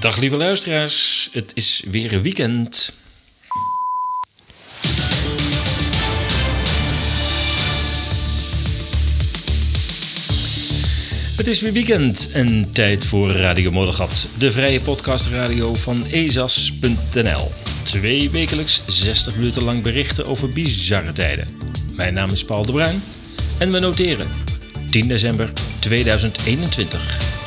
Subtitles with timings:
[0.00, 2.92] Dag lieve luisteraars, het is weer een weekend.
[11.36, 17.50] Het is weer weekend en tijd voor Radio Moddergat, de vrije podcastradio van ezas.nl.
[17.82, 21.46] Twee wekelijks 60 minuten lang berichten over bizarre tijden.
[21.92, 23.02] Mijn naam is Paul de Bruin
[23.58, 24.28] en we noteren
[24.90, 25.48] 10 december
[25.80, 27.37] 2021.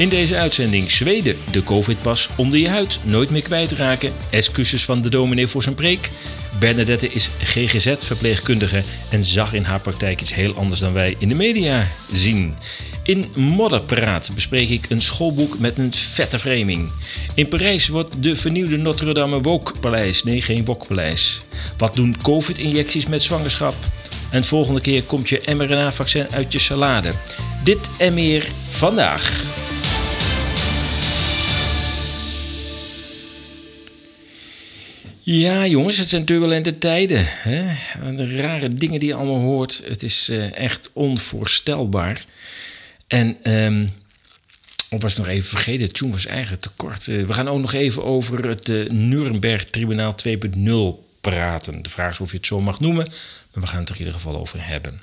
[0.00, 5.08] In deze uitzending Zweden, de COVID-pas onder je huid, nooit meer kwijtraken, excuses van de
[5.08, 6.10] dominee voor zijn preek.
[6.58, 11.34] Bernadette is GGZ-verpleegkundige en zag in haar praktijk iets heel anders dan wij in de
[11.34, 12.54] media zien.
[13.02, 16.90] In Modderpraat bespreek ik een schoolboek met een vette framing.
[17.34, 21.40] In Parijs wordt de vernieuwde Notre-Dame Wokpaleis, nee geen Wokpaleis.
[21.76, 23.74] Wat doen COVID-injecties met zwangerschap?
[24.30, 27.12] En volgende keer komt je mRNA-vaccin uit je salade.
[27.62, 29.69] Dit en meer vandaag.
[35.32, 37.26] Ja, jongens, het zijn turbulente tijden.
[37.26, 37.64] Hè?
[38.14, 39.82] De rare dingen die je allemaal hoort.
[39.84, 42.24] Het is uh, echt onvoorstelbaar.
[43.06, 43.90] En, um,
[44.88, 47.06] of was nog even vergeten, het was eigenlijk te kort.
[47.06, 50.30] Uh, we gaan ook nog even over het uh, Nuremberg Tribunaal 2.0
[51.20, 51.82] praten.
[51.82, 53.08] De vraag is of je het zo mag noemen,
[53.52, 54.98] maar we gaan het er in ieder geval over hebben.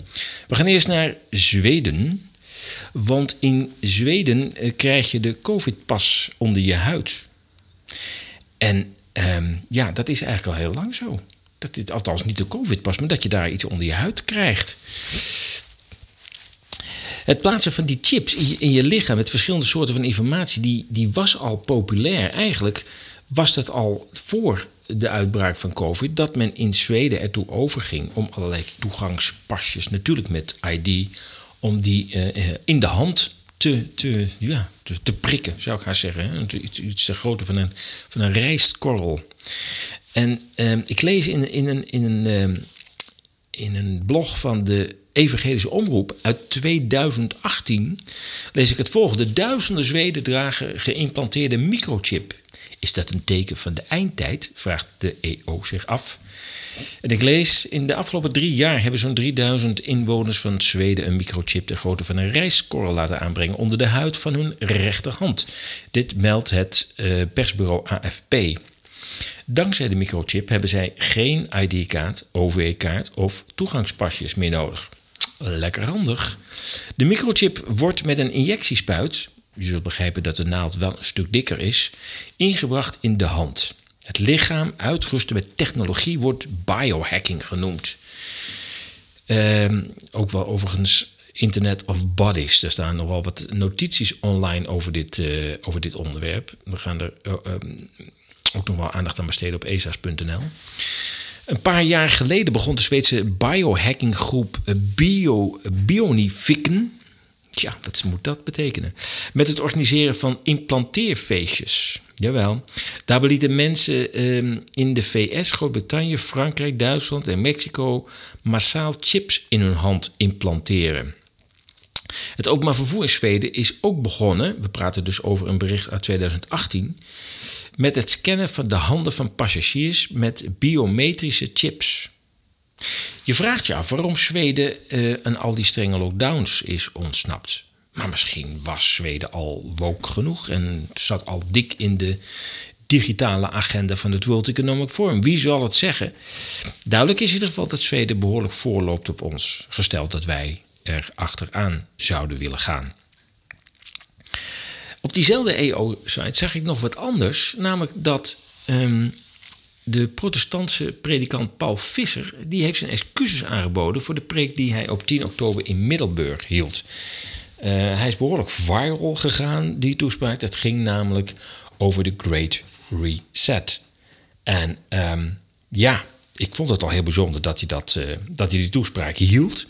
[0.47, 2.29] We gaan eerst naar Zweden.
[2.93, 7.27] Want in Zweden krijg je de COVID-pas onder je huid.
[8.57, 11.19] En Um, ja, dat is eigenlijk al heel lang zo.
[11.57, 14.77] Dat dit, althans niet de COVID-pas, maar dat je daar iets onder je huid krijgt.
[17.25, 21.09] Het plaatsen van die chips in je, lichaam met verschillende soorten van informatie, die, die
[21.13, 22.29] was al populair.
[22.29, 22.85] Eigenlijk
[23.27, 28.27] was dat al voor de uitbraak van COVID, dat men in Zweden ertoe overging om
[28.31, 31.09] allerlei toegangspasjes, natuurlijk met ID,
[31.59, 34.69] om die uh, in de hand te, te, ja,
[35.03, 36.47] te, prikken, zou ik haar zeggen.
[36.63, 37.69] Iets, iets te grootte van een,
[38.07, 39.27] van een rijstkorrel.
[40.11, 42.57] En uh, ik lees in, in, een, in, een, uh,
[43.49, 47.99] in een blog van de Evangelische Omroep uit 2018,
[48.53, 49.33] lees ik het volgende.
[49.33, 52.35] Duizenden Zweden dragen geïmplanteerde microchip.
[52.79, 54.51] Is dat een teken van de eindtijd?
[54.53, 56.19] vraagt de EO zich af.
[57.01, 61.15] En ik lees, in de afgelopen drie jaar hebben zo'n 3000 inwoners van Zweden een
[61.15, 65.47] microchip de grootte van een rijstkorrel laten aanbrengen onder de huid van hun rechterhand.
[65.91, 68.35] Dit meldt het uh, persbureau AFP.
[69.45, 74.89] Dankzij de microchip hebben zij geen ID-kaart, OV-kaart of toegangspasjes meer nodig.
[75.37, 76.37] Lekker handig.
[76.95, 81.33] De microchip wordt met een injectiespuit, je zult begrijpen dat de naald wel een stuk
[81.33, 81.91] dikker is,
[82.35, 83.73] ingebracht in de hand.
[84.03, 87.97] Het lichaam uitrusten met technologie wordt biohacking genoemd.
[89.25, 89.81] Uh,
[90.11, 92.63] ook wel overigens Internet of Bodies.
[92.63, 96.55] Er staan nogal wat notities online over dit, uh, over dit onderwerp.
[96.63, 97.89] We gaan er uh, um,
[98.53, 100.41] ook nog wel aandacht aan besteden op esas.nl.
[101.45, 106.96] Een paar jaar geleden begon de Zweedse biohackinggroep Bio, Bionifiken.
[107.61, 108.95] Ja, wat moet dat betekenen?
[109.33, 112.01] Met het organiseren van implanteerfeestjes.
[112.15, 112.63] Jawel.
[113.05, 118.09] Daarbij lieten mensen um, in de VS, Groot-Brittannië, Frankrijk, Duitsland en Mexico
[118.41, 121.15] massaal chips in hun hand implanteren.
[122.35, 126.01] Het openbaar vervoer in Zweden is ook begonnen, we praten dus over een bericht uit
[126.01, 126.97] 2018,
[127.75, 132.09] met het scannen van de handen van passagiers met biometrische chips.
[133.23, 137.63] Je vraagt je af waarom Zweden uh, aan al die strenge lockdowns is ontsnapt.
[137.93, 142.19] Maar misschien was Zweden al woke genoeg en zat al dik in de
[142.85, 145.21] digitale agenda van het World Economic Forum.
[145.21, 146.13] Wie zal het zeggen?
[146.83, 151.09] Duidelijk is in ieder geval dat Zweden behoorlijk voorloopt op ons, gesteld dat wij er
[151.15, 152.93] achteraan zouden willen gaan.
[155.01, 159.13] Op diezelfde EO-site zag ik nog wat anders, namelijk dat um,
[159.89, 164.89] de protestantse predikant Paul Visser, die heeft zijn excuses aangeboden voor de preek die hij
[164.89, 166.83] op 10 oktober in Middelburg hield.
[167.59, 170.41] Uh, hij is behoorlijk viral gegaan, die toespraak.
[170.41, 171.33] Het ging namelijk
[171.77, 172.61] over de Great
[173.01, 173.81] Reset.
[174.43, 178.59] En um, ja, ik vond het al heel bijzonder dat hij, dat, uh, dat hij
[178.59, 179.67] die toespraak hield.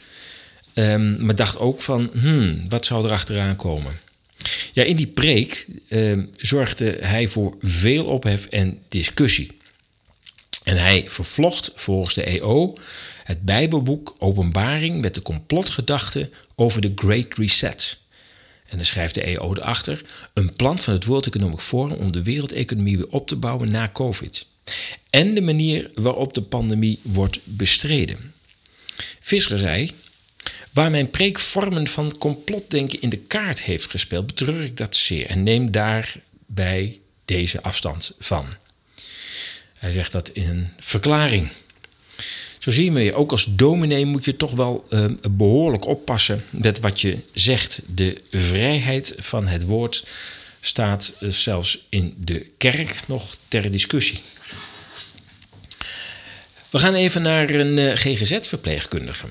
[0.74, 4.00] Um, maar dacht ook van, hmm, wat zou er achteraan komen?
[4.74, 9.57] Ja, in die preek uh, zorgde hij voor veel ophef en discussie.
[10.64, 12.78] En hij vervlocht volgens de EO
[13.24, 17.98] het Bijbelboek Openbaring met de complotgedachte over de Great Reset.
[18.68, 20.02] En dan schrijft de EO erachter:
[20.34, 23.90] een plan van het World Economic Forum om de wereldeconomie weer op te bouwen na
[23.94, 24.46] COVID.
[25.10, 28.34] en de manier waarop de pandemie wordt bestreden.
[29.20, 29.92] Visser zei:
[30.74, 35.26] Waar mijn preek vormen van complotdenken in de kaart heeft gespeeld, betreur ik dat zeer
[35.26, 38.46] en neem daarbij deze afstand van.
[39.88, 41.50] Hij zegt dat in een verklaring.
[42.58, 47.02] Zo zie je, ook als dominee moet je toch wel uh, behoorlijk oppassen met wat
[47.02, 47.82] je zegt.
[47.86, 50.08] De vrijheid van het woord
[50.62, 54.20] staat uh, zelfs in de kerk nog ter discussie.
[56.70, 59.28] We gaan even naar een uh, GGZ-verpleegkundige.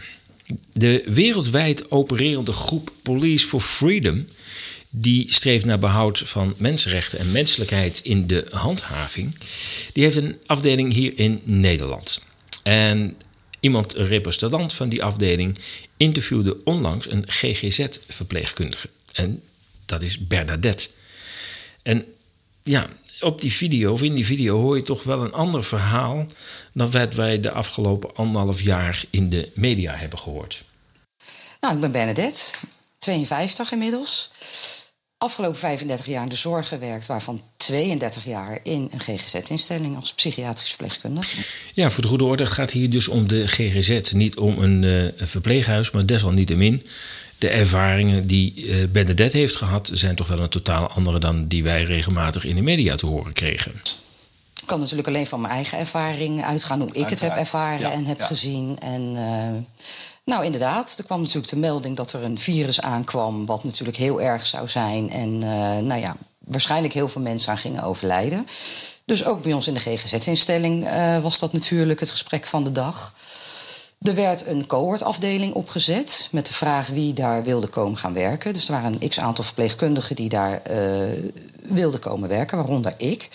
[0.73, 4.29] De wereldwijd opererende groep Police for Freedom,
[4.99, 9.39] die streeft naar behoud van mensenrechten en menselijkheid in de handhaving,
[9.93, 12.23] die heeft een afdeling hier in Nederland.
[12.63, 13.17] En
[13.61, 15.59] iemand, een representant van die afdeling,
[15.97, 18.91] interviewde onlangs een GGZ-verpleegkundige.
[19.13, 19.43] En
[19.87, 20.89] dat is Bernadette.
[21.83, 22.05] En
[22.63, 22.89] ja,
[23.21, 26.27] op die video, of in die video, hoor je toch wel een ander verhaal
[26.73, 30.65] dan wat wij de afgelopen anderhalf jaar in de media hebben gehoord.
[31.61, 32.43] Nou, ik ben Bernadette,
[32.99, 34.31] 52 inmiddels.
[35.19, 40.69] Afgelopen 35 jaar in de zorg gewerkt, waarvan 32 jaar in een GGZ-instelling als psychiatrisch
[40.69, 41.37] verpleegkundige.
[41.75, 44.83] Ja, voor de goede orde, het gaat hier dus om de GGZ, niet om een,
[44.83, 46.83] uh, een verpleeghuis, maar desalniettemin
[47.39, 51.63] de ervaringen die uh, Bernadette heeft gehad, zijn toch wel een totaal andere dan die
[51.63, 53.73] wij regelmatig in de media te horen kregen.
[54.61, 57.21] Ik kan natuurlijk alleen van mijn eigen ervaring uitgaan, hoe ik Uiteraard.
[57.21, 58.27] het heb ervaren ja, en heb ja.
[58.27, 58.79] gezien.
[58.81, 59.85] En uh,
[60.27, 64.21] nou, inderdaad, er kwam natuurlijk de melding dat er een virus aankwam, wat natuurlijk heel
[64.21, 65.11] erg zou zijn.
[65.11, 68.47] En uh, nou ja, waarschijnlijk heel veel mensen aan gingen overlijden.
[69.05, 72.73] Dus ook bij ons in de GGZ-instelling uh, was dat natuurlijk het gesprek van de
[72.73, 73.15] dag.
[74.01, 78.53] Er werd een cohortafdeling opgezet met de vraag wie daar wilde komen gaan werken.
[78.53, 81.13] Dus er waren een x aantal verpleegkundigen die daar uh,
[81.63, 83.29] wilden komen werken, waaronder ik.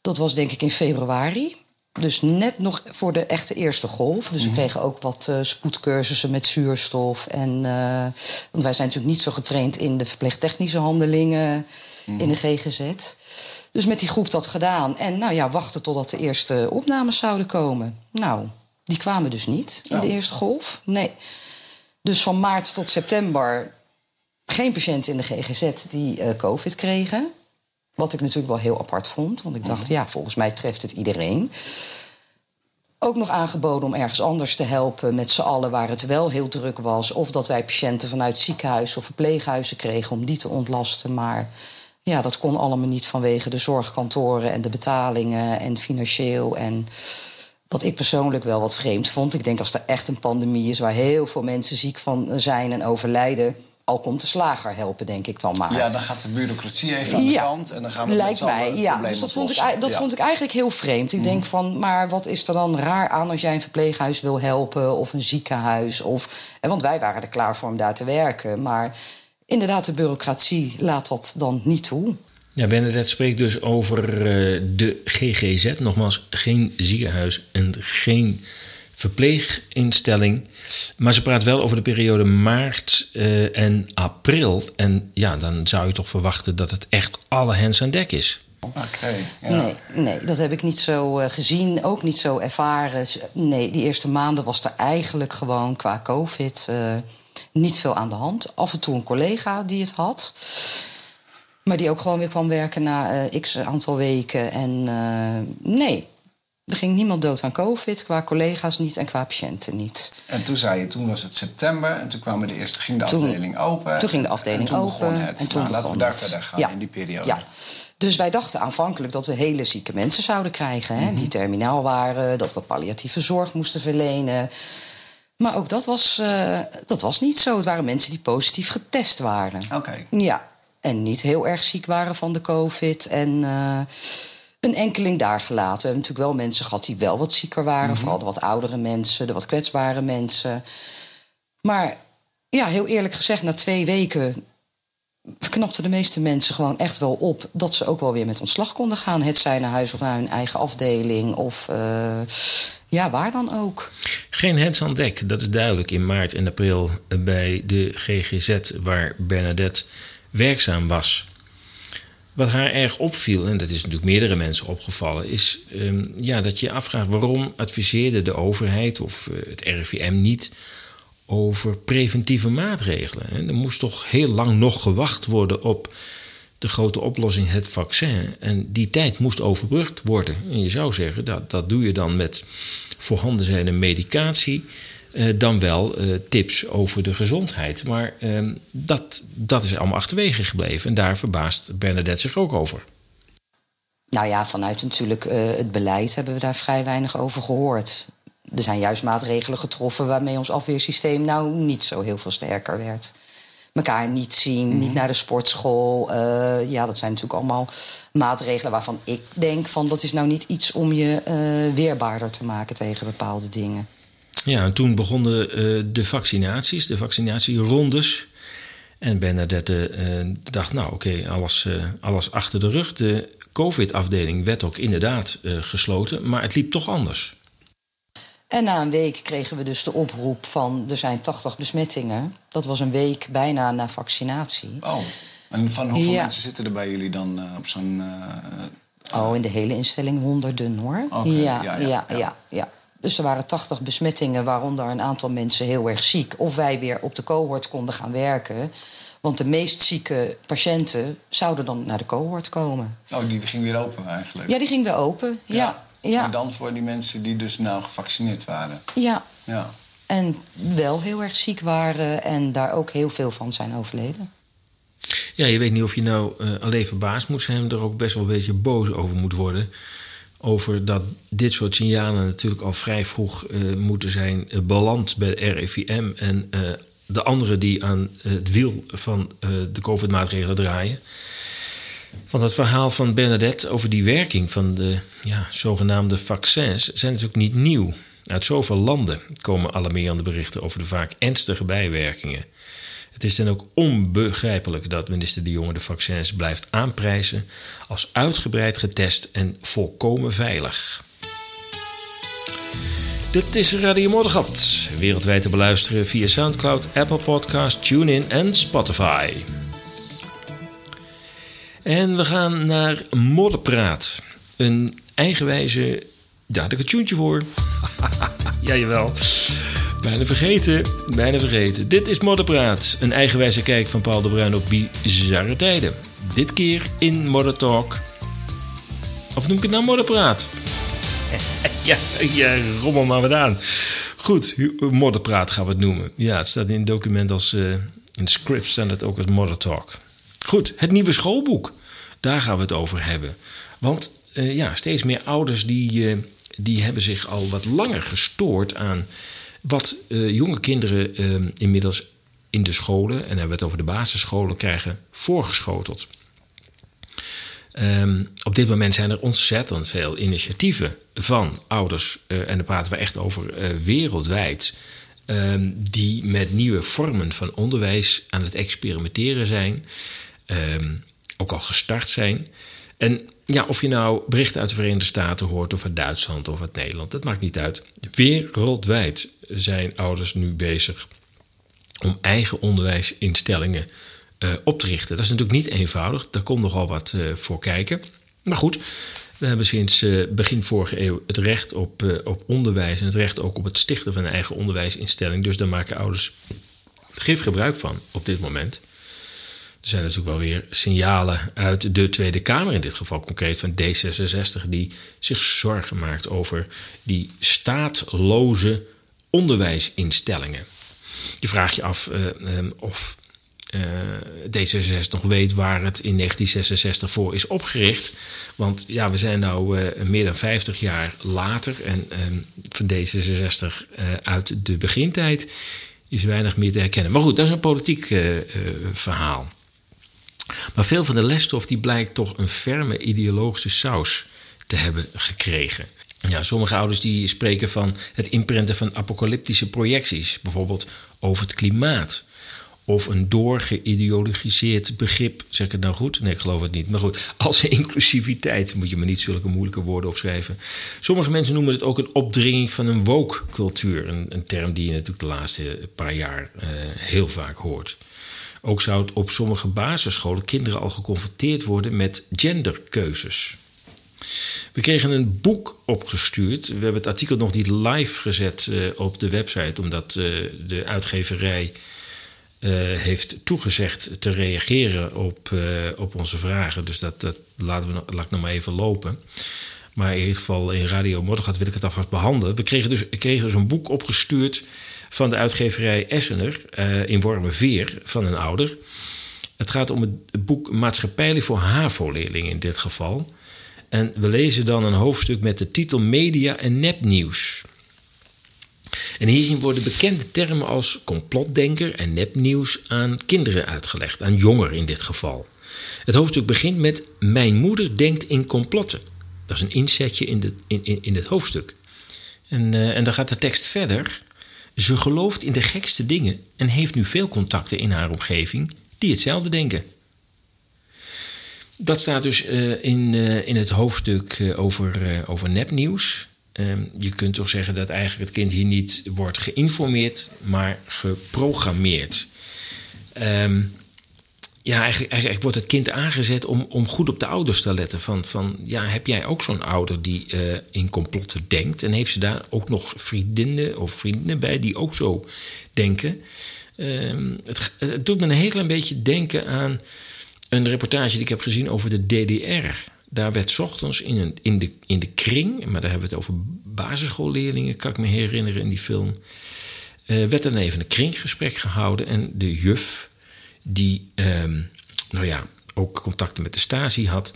[0.00, 1.56] Dat was denk ik in februari.
[1.96, 4.28] Dus net nog voor de echte eerste golf.
[4.28, 4.58] Dus we mhm.
[4.58, 7.26] kregen ook wat uh, spoedcursussen met zuurstof.
[7.26, 8.00] En, uh,
[8.50, 11.66] want wij zijn natuurlijk niet zo getraind in de verpleegtechnische handelingen
[12.04, 12.20] mm.
[12.20, 12.82] in de GGZ.
[13.72, 14.98] Dus met die groep dat gedaan.
[14.98, 17.98] En nou ja, wachten totdat de eerste opnames zouden komen.
[18.10, 18.46] Nou,
[18.84, 20.12] die kwamen dus niet in de oh.
[20.12, 20.80] eerste golf.
[20.84, 21.10] Nee.
[22.02, 23.74] Dus van maart tot september
[24.46, 27.32] geen patiënten in de GGZ die uh, COVID kregen.
[27.96, 29.42] Wat ik natuurlijk wel heel apart vond.
[29.42, 29.92] Want ik dacht, mhm.
[29.92, 31.52] ja, volgens mij treft het iedereen.
[32.98, 36.48] Ook nog aangeboden om ergens anders te helpen met z'n allen waar het wel heel
[36.48, 37.12] druk was.
[37.12, 41.14] Of dat wij patiënten vanuit ziekenhuizen of verpleeghuizen kregen om die te ontlasten.
[41.14, 41.48] Maar
[42.02, 46.56] ja, dat kon allemaal niet vanwege de zorgkantoren en de betalingen en financieel.
[46.56, 46.88] En
[47.68, 49.34] wat ik persoonlijk wel wat vreemd vond.
[49.34, 52.72] Ik denk als er echt een pandemie is waar heel veel mensen ziek van zijn
[52.72, 53.56] en overlijden.
[53.88, 55.72] Al komt de slager helpen, denk ik dan maar.
[55.72, 58.74] Ja, dan gaat de bureaucratie even aan de kant en dan gaan we Lijkt mij,
[58.74, 58.96] ja.
[58.96, 61.12] Dus dat, vond ik, dat vond ik eigenlijk heel vreemd.
[61.12, 61.48] Ik denk mhm.
[61.48, 65.12] van, maar wat is er dan raar aan als jij een verpleeghuis wil helpen of
[65.12, 66.00] een ziekenhuis?
[66.00, 66.28] Of,
[66.60, 68.62] want wij waren er klaar voor om daar te werken.
[68.62, 68.96] Maar
[69.46, 72.14] inderdaad, de bureaucratie laat dat dan niet toe.
[72.52, 75.78] Ja, Bernadette spreekt dus over uh, de GGZ.
[75.78, 78.44] Nogmaals, geen ziekenhuis en geen
[78.96, 80.48] verpleeginstelling.
[80.96, 84.62] Maar ze praat wel over de periode maart uh, en april.
[84.76, 88.40] En ja, dan zou je toch verwachten dat het echt alle hens aan dek is.
[88.60, 89.48] Okay, ja.
[89.48, 93.06] Nee, nee, dat heb ik niet zo uh, gezien, ook niet zo ervaren.
[93.32, 96.68] Nee, die eerste maanden was er eigenlijk gewoon qua COVID
[97.52, 98.56] niet veel aan de hand.
[98.56, 100.34] Af en toe een collega die het had.
[101.62, 104.52] Maar die ook gewoon weer kwam werken na uh, x aantal weken.
[104.52, 106.06] En uh, nee,
[106.66, 110.12] er ging niemand dood aan COVID, qua collega's niet en qua patiënten niet.
[110.26, 113.04] En toen zei je, toen was het september en toen kwam de eerste, ging de
[113.04, 113.98] afdeling open.
[113.98, 115.20] Toen ging de afdeling en open.
[115.20, 115.40] Het.
[115.40, 116.70] En toen nou, laten we daar verder gaan ja.
[116.70, 117.26] in die periode.
[117.26, 117.38] Ja.
[117.98, 121.82] Dus wij dachten aanvankelijk dat we hele zieke mensen zouden krijgen, hè, mm die terminaal
[121.82, 124.50] waren, dat we palliatieve zorg moesten verlenen.
[125.36, 127.56] Maar ook dat was, uh, dat was niet zo.
[127.56, 129.60] Het waren mensen die positief getest waren.
[129.72, 130.06] Oké.
[130.10, 130.48] Ja,
[130.80, 133.06] en niet heel erg ziek waren van de COVID.
[133.06, 133.80] En uh,
[134.60, 135.76] een enkeling daar gelaten.
[135.76, 137.90] We hebben natuurlijk wel mensen gehad die wel wat zieker waren.
[137.90, 137.98] Mhm.
[137.98, 140.64] Vooral de wat oudere mensen, de wat kwetsbare mensen.
[141.60, 141.96] Maar
[142.48, 144.44] ja, heel eerlijk gezegd, na twee weken
[145.50, 148.72] knapten de meeste mensen gewoon echt wel op dat ze ook wel weer met ontslag
[148.72, 149.22] konden gaan.
[149.22, 152.20] Het zij naar huis of naar hun eigen afdeling of uh,
[152.88, 153.90] ja, waar dan ook.
[154.30, 159.14] Geen hens aan dek, dat is duidelijk in maart en april bij de GGZ waar
[159.16, 159.84] Bernadette
[160.30, 161.26] werkzaam was.
[162.36, 166.60] Wat haar erg opviel, en dat is natuurlijk meerdere mensen opgevallen, is um, ja, dat
[166.60, 170.52] je afvraagt waarom adviseerde de overheid of uh, het RIVM niet
[171.26, 173.48] over preventieve maatregelen.
[173.48, 175.94] Er moest toch heel lang nog gewacht worden op
[176.58, 178.34] de grote oplossing het vaccin.
[178.40, 180.36] En die tijd moest overbrugd worden.
[180.50, 182.44] En je zou zeggen, dat, dat doe je dan met
[182.98, 184.64] voorhanden zijnde medicatie.
[185.16, 187.84] Eh, dan wel eh, tips over de gezondheid.
[187.86, 190.88] Maar ehm, dat, dat is allemaal achterwege gebleven.
[190.88, 192.84] En daar verbaast Bernadette zich ook over.
[194.08, 198.06] Nou ja, vanuit natuurlijk uh, het beleid hebben we daar vrij weinig over gehoord.
[198.56, 203.12] Er zijn juist maatregelen getroffen waarmee ons afweersysteem nou niet zo heel veel sterker werd.
[203.72, 204.96] Mekaar niet zien, niet mhm.
[204.96, 206.14] naar de sportschool.
[206.62, 207.68] Ja, dat zijn natuurlijk allemaal
[208.12, 211.22] maatregelen waarvan ik denk van dat is nou niet iets om je
[211.74, 213.88] weerbaarder te maken tegen bepaalde dingen.
[214.46, 218.26] Ja, en toen begonnen uh, de vaccinaties, de vaccinatierondes.
[218.98, 219.90] En Bernadette
[220.50, 221.68] dacht, nou oké, alles,
[222.00, 222.92] alles achter de rug.
[222.92, 227.36] De COVID-afdeling werd ook inderdaad gesloten, maar het liep toch anders.
[228.48, 232.36] En na een week kregen we dus de oproep van er zijn 80 besmettingen.
[232.48, 234.78] Dat was een week bijna na vaccinatie.
[234.80, 234.98] Oh,
[235.50, 238.02] en van hoeveel mensen zitten er bij jullie dan uh, op zo'n...
[239.14, 241.06] Uh, oh, in de hele instelling honderden hoor.
[241.10, 242.68] Okay, ja, ja, ja, ja, ja,
[243.06, 246.34] Dus er waren 80 besmettingen, waaronder een aantal mensen heel erg ziek.
[246.36, 248.72] Of wij weer op de cohort konden gaan werken.
[249.20, 252.98] Want de meest zieke patiënten zouden dan naar de cohort komen.
[253.10, 254.50] Oh, die ging weer open eigenlijk?
[254.50, 255.84] Ja, die ging weer open, ja.
[256.00, 256.20] Ja.
[256.20, 258.82] Maar dan voor die mensen die dus nou gevaccineerd waren.
[258.94, 259.24] Ja.
[259.44, 259.70] ja.
[260.06, 264.32] En wel heel erg ziek waren en daar ook heel veel van zijn overleden.
[265.34, 268.14] Ja, je weet niet of je nou uh, alleen verbaasd moet zijn, er ook best
[268.14, 269.70] wel een beetje boos over moet worden.
[270.46, 275.34] Over dat dit soort signalen natuurlijk al vrij vroeg uh, moeten zijn uh, beland bij
[275.34, 276.50] de RIVM en
[277.06, 279.30] de anderen die aan het wiel van
[279.72, 280.98] de COVID-maatregelen draaien
[282.24, 287.38] van het verhaal van Bernadette over die werking van de ja, zogenaamde vaccins zijn natuurlijk
[287.38, 287.92] niet nieuw.
[288.24, 292.44] Uit zoveel landen komen alarmerende berichten over de vaak ernstige bijwerkingen.
[293.16, 297.46] Het is dan ook onbegrijpelijk dat minister De Jonge de vaccins blijft aanprijzen
[297.88, 301.04] als uitgebreid getest en volkomen veilig.
[303.30, 309.32] Dit is Radio Moddergat, wereldwijd te beluisteren via Soundcloud, Apple Podcast, TuneIn en Spotify.
[311.82, 314.22] En we gaan naar Modderpraat.
[314.56, 316.06] Een eigenwijze...
[316.46, 317.42] Daar heb ik een tuentje voor.
[318.62, 319.12] ja, jawel.
[320.06, 320.82] Bijna vergeten,
[321.14, 321.88] bijna vergeten.
[321.88, 322.96] Dit is Modderpraat.
[323.00, 324.62] Een eigenwijze kijk van Paul de Bruin op
[325.02, 325.94] bizarre tijden.
[326.34, 327.98] Dit keer in Modder Talk.
[329.36, 330.48] Of noem ik het nou Modderpraat?
[331.84, 333.58] ja, ja, rommel maar wat aan.
[334.16, 334.56] Goed,
[334.90, 336.10] Modderpraat gaan we het noemen.
[336.16, 337.52] Ja, het staat in het document als...
[337.52, 337.72] Uh,
[338.14, 339.98] in de script staat het ook als Modder Talk.
[340.46, 341.72] Goed, het nieuwe schoolboek.
[342.20, 343.36] Daar gaan we het over hebben.
[343.78, 346.16] Want uh, ja, steeds meer ouders die, uh,
[346.56, 349.06] die hebben zich al wat langer gestoord aan
[349.68, 352.04] wat uh, jonge kinderen inmiddels
[352.50, 356.08] in de scholen, en hebben we het over de basisscholen, krijgen voorgeschoteld.
[357.78, 362.98] Um, op dit moment zijn er ontzettend veel initiatieven van ouders, en daar praten we
[362.98, 363.54] echt over
[363.84, 364.74] wereldwijd,
[365.26, 369.84] um, die met nieuwe vormen van onderwijs aan het experimenteren zijn.
[371.36, 372.46] Ook al gestart zijn.
[372.96, 376.60] En ja, of je nou berichten uit de Verenigde Staten hoort, of uit Duitsland of
[376.60, 377.82] uit Nederland, dat maakt niet uit.
[378.12, 381.08] Wereldwijd zijn ouders nu bezig
[382.04, 383.86] om eigen onderwijsinstellingen
[384.38, 385.16] uh, op te richten.
[385.16, 388.02] Dat is natuurlijk niet eenvoudig, daar komt nogal wat uh, voor kijken.
[388.42, 388.78] Maar goed,
[389.38, 393.40] we hebben sinds uh, begin vorige eeuw het recht op, op onderwijs en het recht
[393.40, 395.44] ook op het stichten van een eigen onderwijsinstelling.
[395.44, 396.32] Dus daar maken ouders
[397.12, 398.80] gif gebruik van op dit moment.
[399.86, 403.74] Er zijn natuurlijk wel weer signalen uit de Tweede Kamer, in dit geval concreet van
[403.82, 406.66] D66, die zich zorgen maakt over
[407.02, 408.82] die staatloze
[409.30, 410.64] onderwijsinstellingen.
[411.38, 413.16] Je vraagt je af uh, um, of
[413.74, 413.80] uh,
[414.46, 418.12] D66 nog weet waar het in 1966 voor is opgericht.
[418.54, 423.74] Want ja, we zijn nu uh, meer dan 50 jaar later en um, van D66
[424.22, 425.52] uit de begintijd
[426.08, 427.12] is weinig meer te herkennen.
[427.12, 428.06] Maar goed, dat is een politiek
[428.92, 429.54] verhaal.
[430.74, 434.26] Maar veel van de lesstof die blijkt toch een ferme ideologische saus
[434.66, 435.86] te hebben gekregen.
[436.28, 440.86] Ja, sommige ouders die spreken van het inprenten van apocalyptische projecties, bijvoorbeeld
[441.18, 442.24] over het klimaat.
[442.84, 446.20] Of een doorgeïdeologiseerd begrip, zeg ik het nou goed?
[446.20, 446.90] Nee, ik geloof het niet.
[446.90, 450.58] Maar goed, als inclusiviteit moet je me niet zulke moeilijke woorden opschrijven.
[451.00, 454.08] Sommige mensen noemen het ook een opdringing van een woke-cultuur.
[454.08, 456.62] Een, een, term die je natuurlijk de laatste paar jaar uh,
[456.96, 457.96] heel vaak hoort.
[458.62, 463.56] Ook zou het op sommige basisscholen kinderen al geconfronteerd worden met genderkeuzes.
[464.72, 466.66] We kregen een boek opgestuurd.
[466.66, 470.24] We hebben het artikel nog niet live gezet uh, op de website, omdat uh,
[470.66, 471.72] de uitgeverij
[472.96, 475.50] heeft toegezegd te reageren op,
[475.96, 476.84] op onze vragen.
[476.84, 479.18] Dus dat, dat laten we, laat ik nog maar even lopen.
[479.96, 482.54] Maar in ieder geval in Radio Moddergat wil ik het alvast behandelen.
[482.54, 484.64] We kregen dus, kregen dus een boek opgestuurd
[485.08, 488.76] van de uitgeverij Essener uh, in Wormerveer van een ouder.
[489.56, 493.26] Het gaat om het boek Maatschappijlijk voor HAVO-leerlingen in dit geval.
[493.88, 497.62] En we lezen dan een hoofdstuk met de titel Media en nepnieuws.
[499.18, 504.86] En hierin worden bekende termen als complotdenker en nepnieuws aan kinderen uitgelegd, aan jongeren in
[504.86, 505.46] dit geval.
[506.04, 509.00] Het hoofdstuk begint met Mijn moeder denkt in complotten.
[509.46, 511.74] Dat is een inzetje in, de, in, in, in het hoofdstuk.
[512.48, 514.22] En, uh, en dan gaat de tekst verder.
[514.76, 519.10] Ze gelooft in de gekste dingen en heeft nu veel contacten in haar omgeving die
[519.10, 519.84] hetzelfde denken.
[521.76, 526.28] Dat staat dus uh, in, uh, in het hoofdstuk over, over nepnieuws.
[526.52, 532.26] Ehm, je kunt toch zeggen dat eigenlijk het kind hier niet wordt geïnformeerd, maar geprogrammeerd.
[533.22, 533.74] Um,
[534.66, 538.00] ja, eigenlijk, wordt het kind aangezet om, om goed op de ouders te letten.
[538.00, 541.82] Van, van ja, heb jij ook zo'n ouder die uh, in complotten denkt?
[541.82, 545.24] En heeft ze daar ook nog vriendinnen of vrienden bij die ook zo
[545.72, 546.20] denken?
[546.76, 547.12] Uh,
[547.44, 549.80] het, doet me een heel klein beetje denken aan
[550.48, 552.90] een reportage die ik heb gezien over de DDR.
[553.08, 556.24] Daar werd ochtends in, een, in, de, in de kring, maar daar hebben we het
[556.24, 559.16] over basisschoolleerlingen, kan ik me herinneren in die film.
[560.06, 563.10] Uh, werd dan even een kringgesprek gehouden en de juf
[563.68, 564.62] die, ehm,
[565.10, 567.34] nou ja, ook contacten met de Stasi had,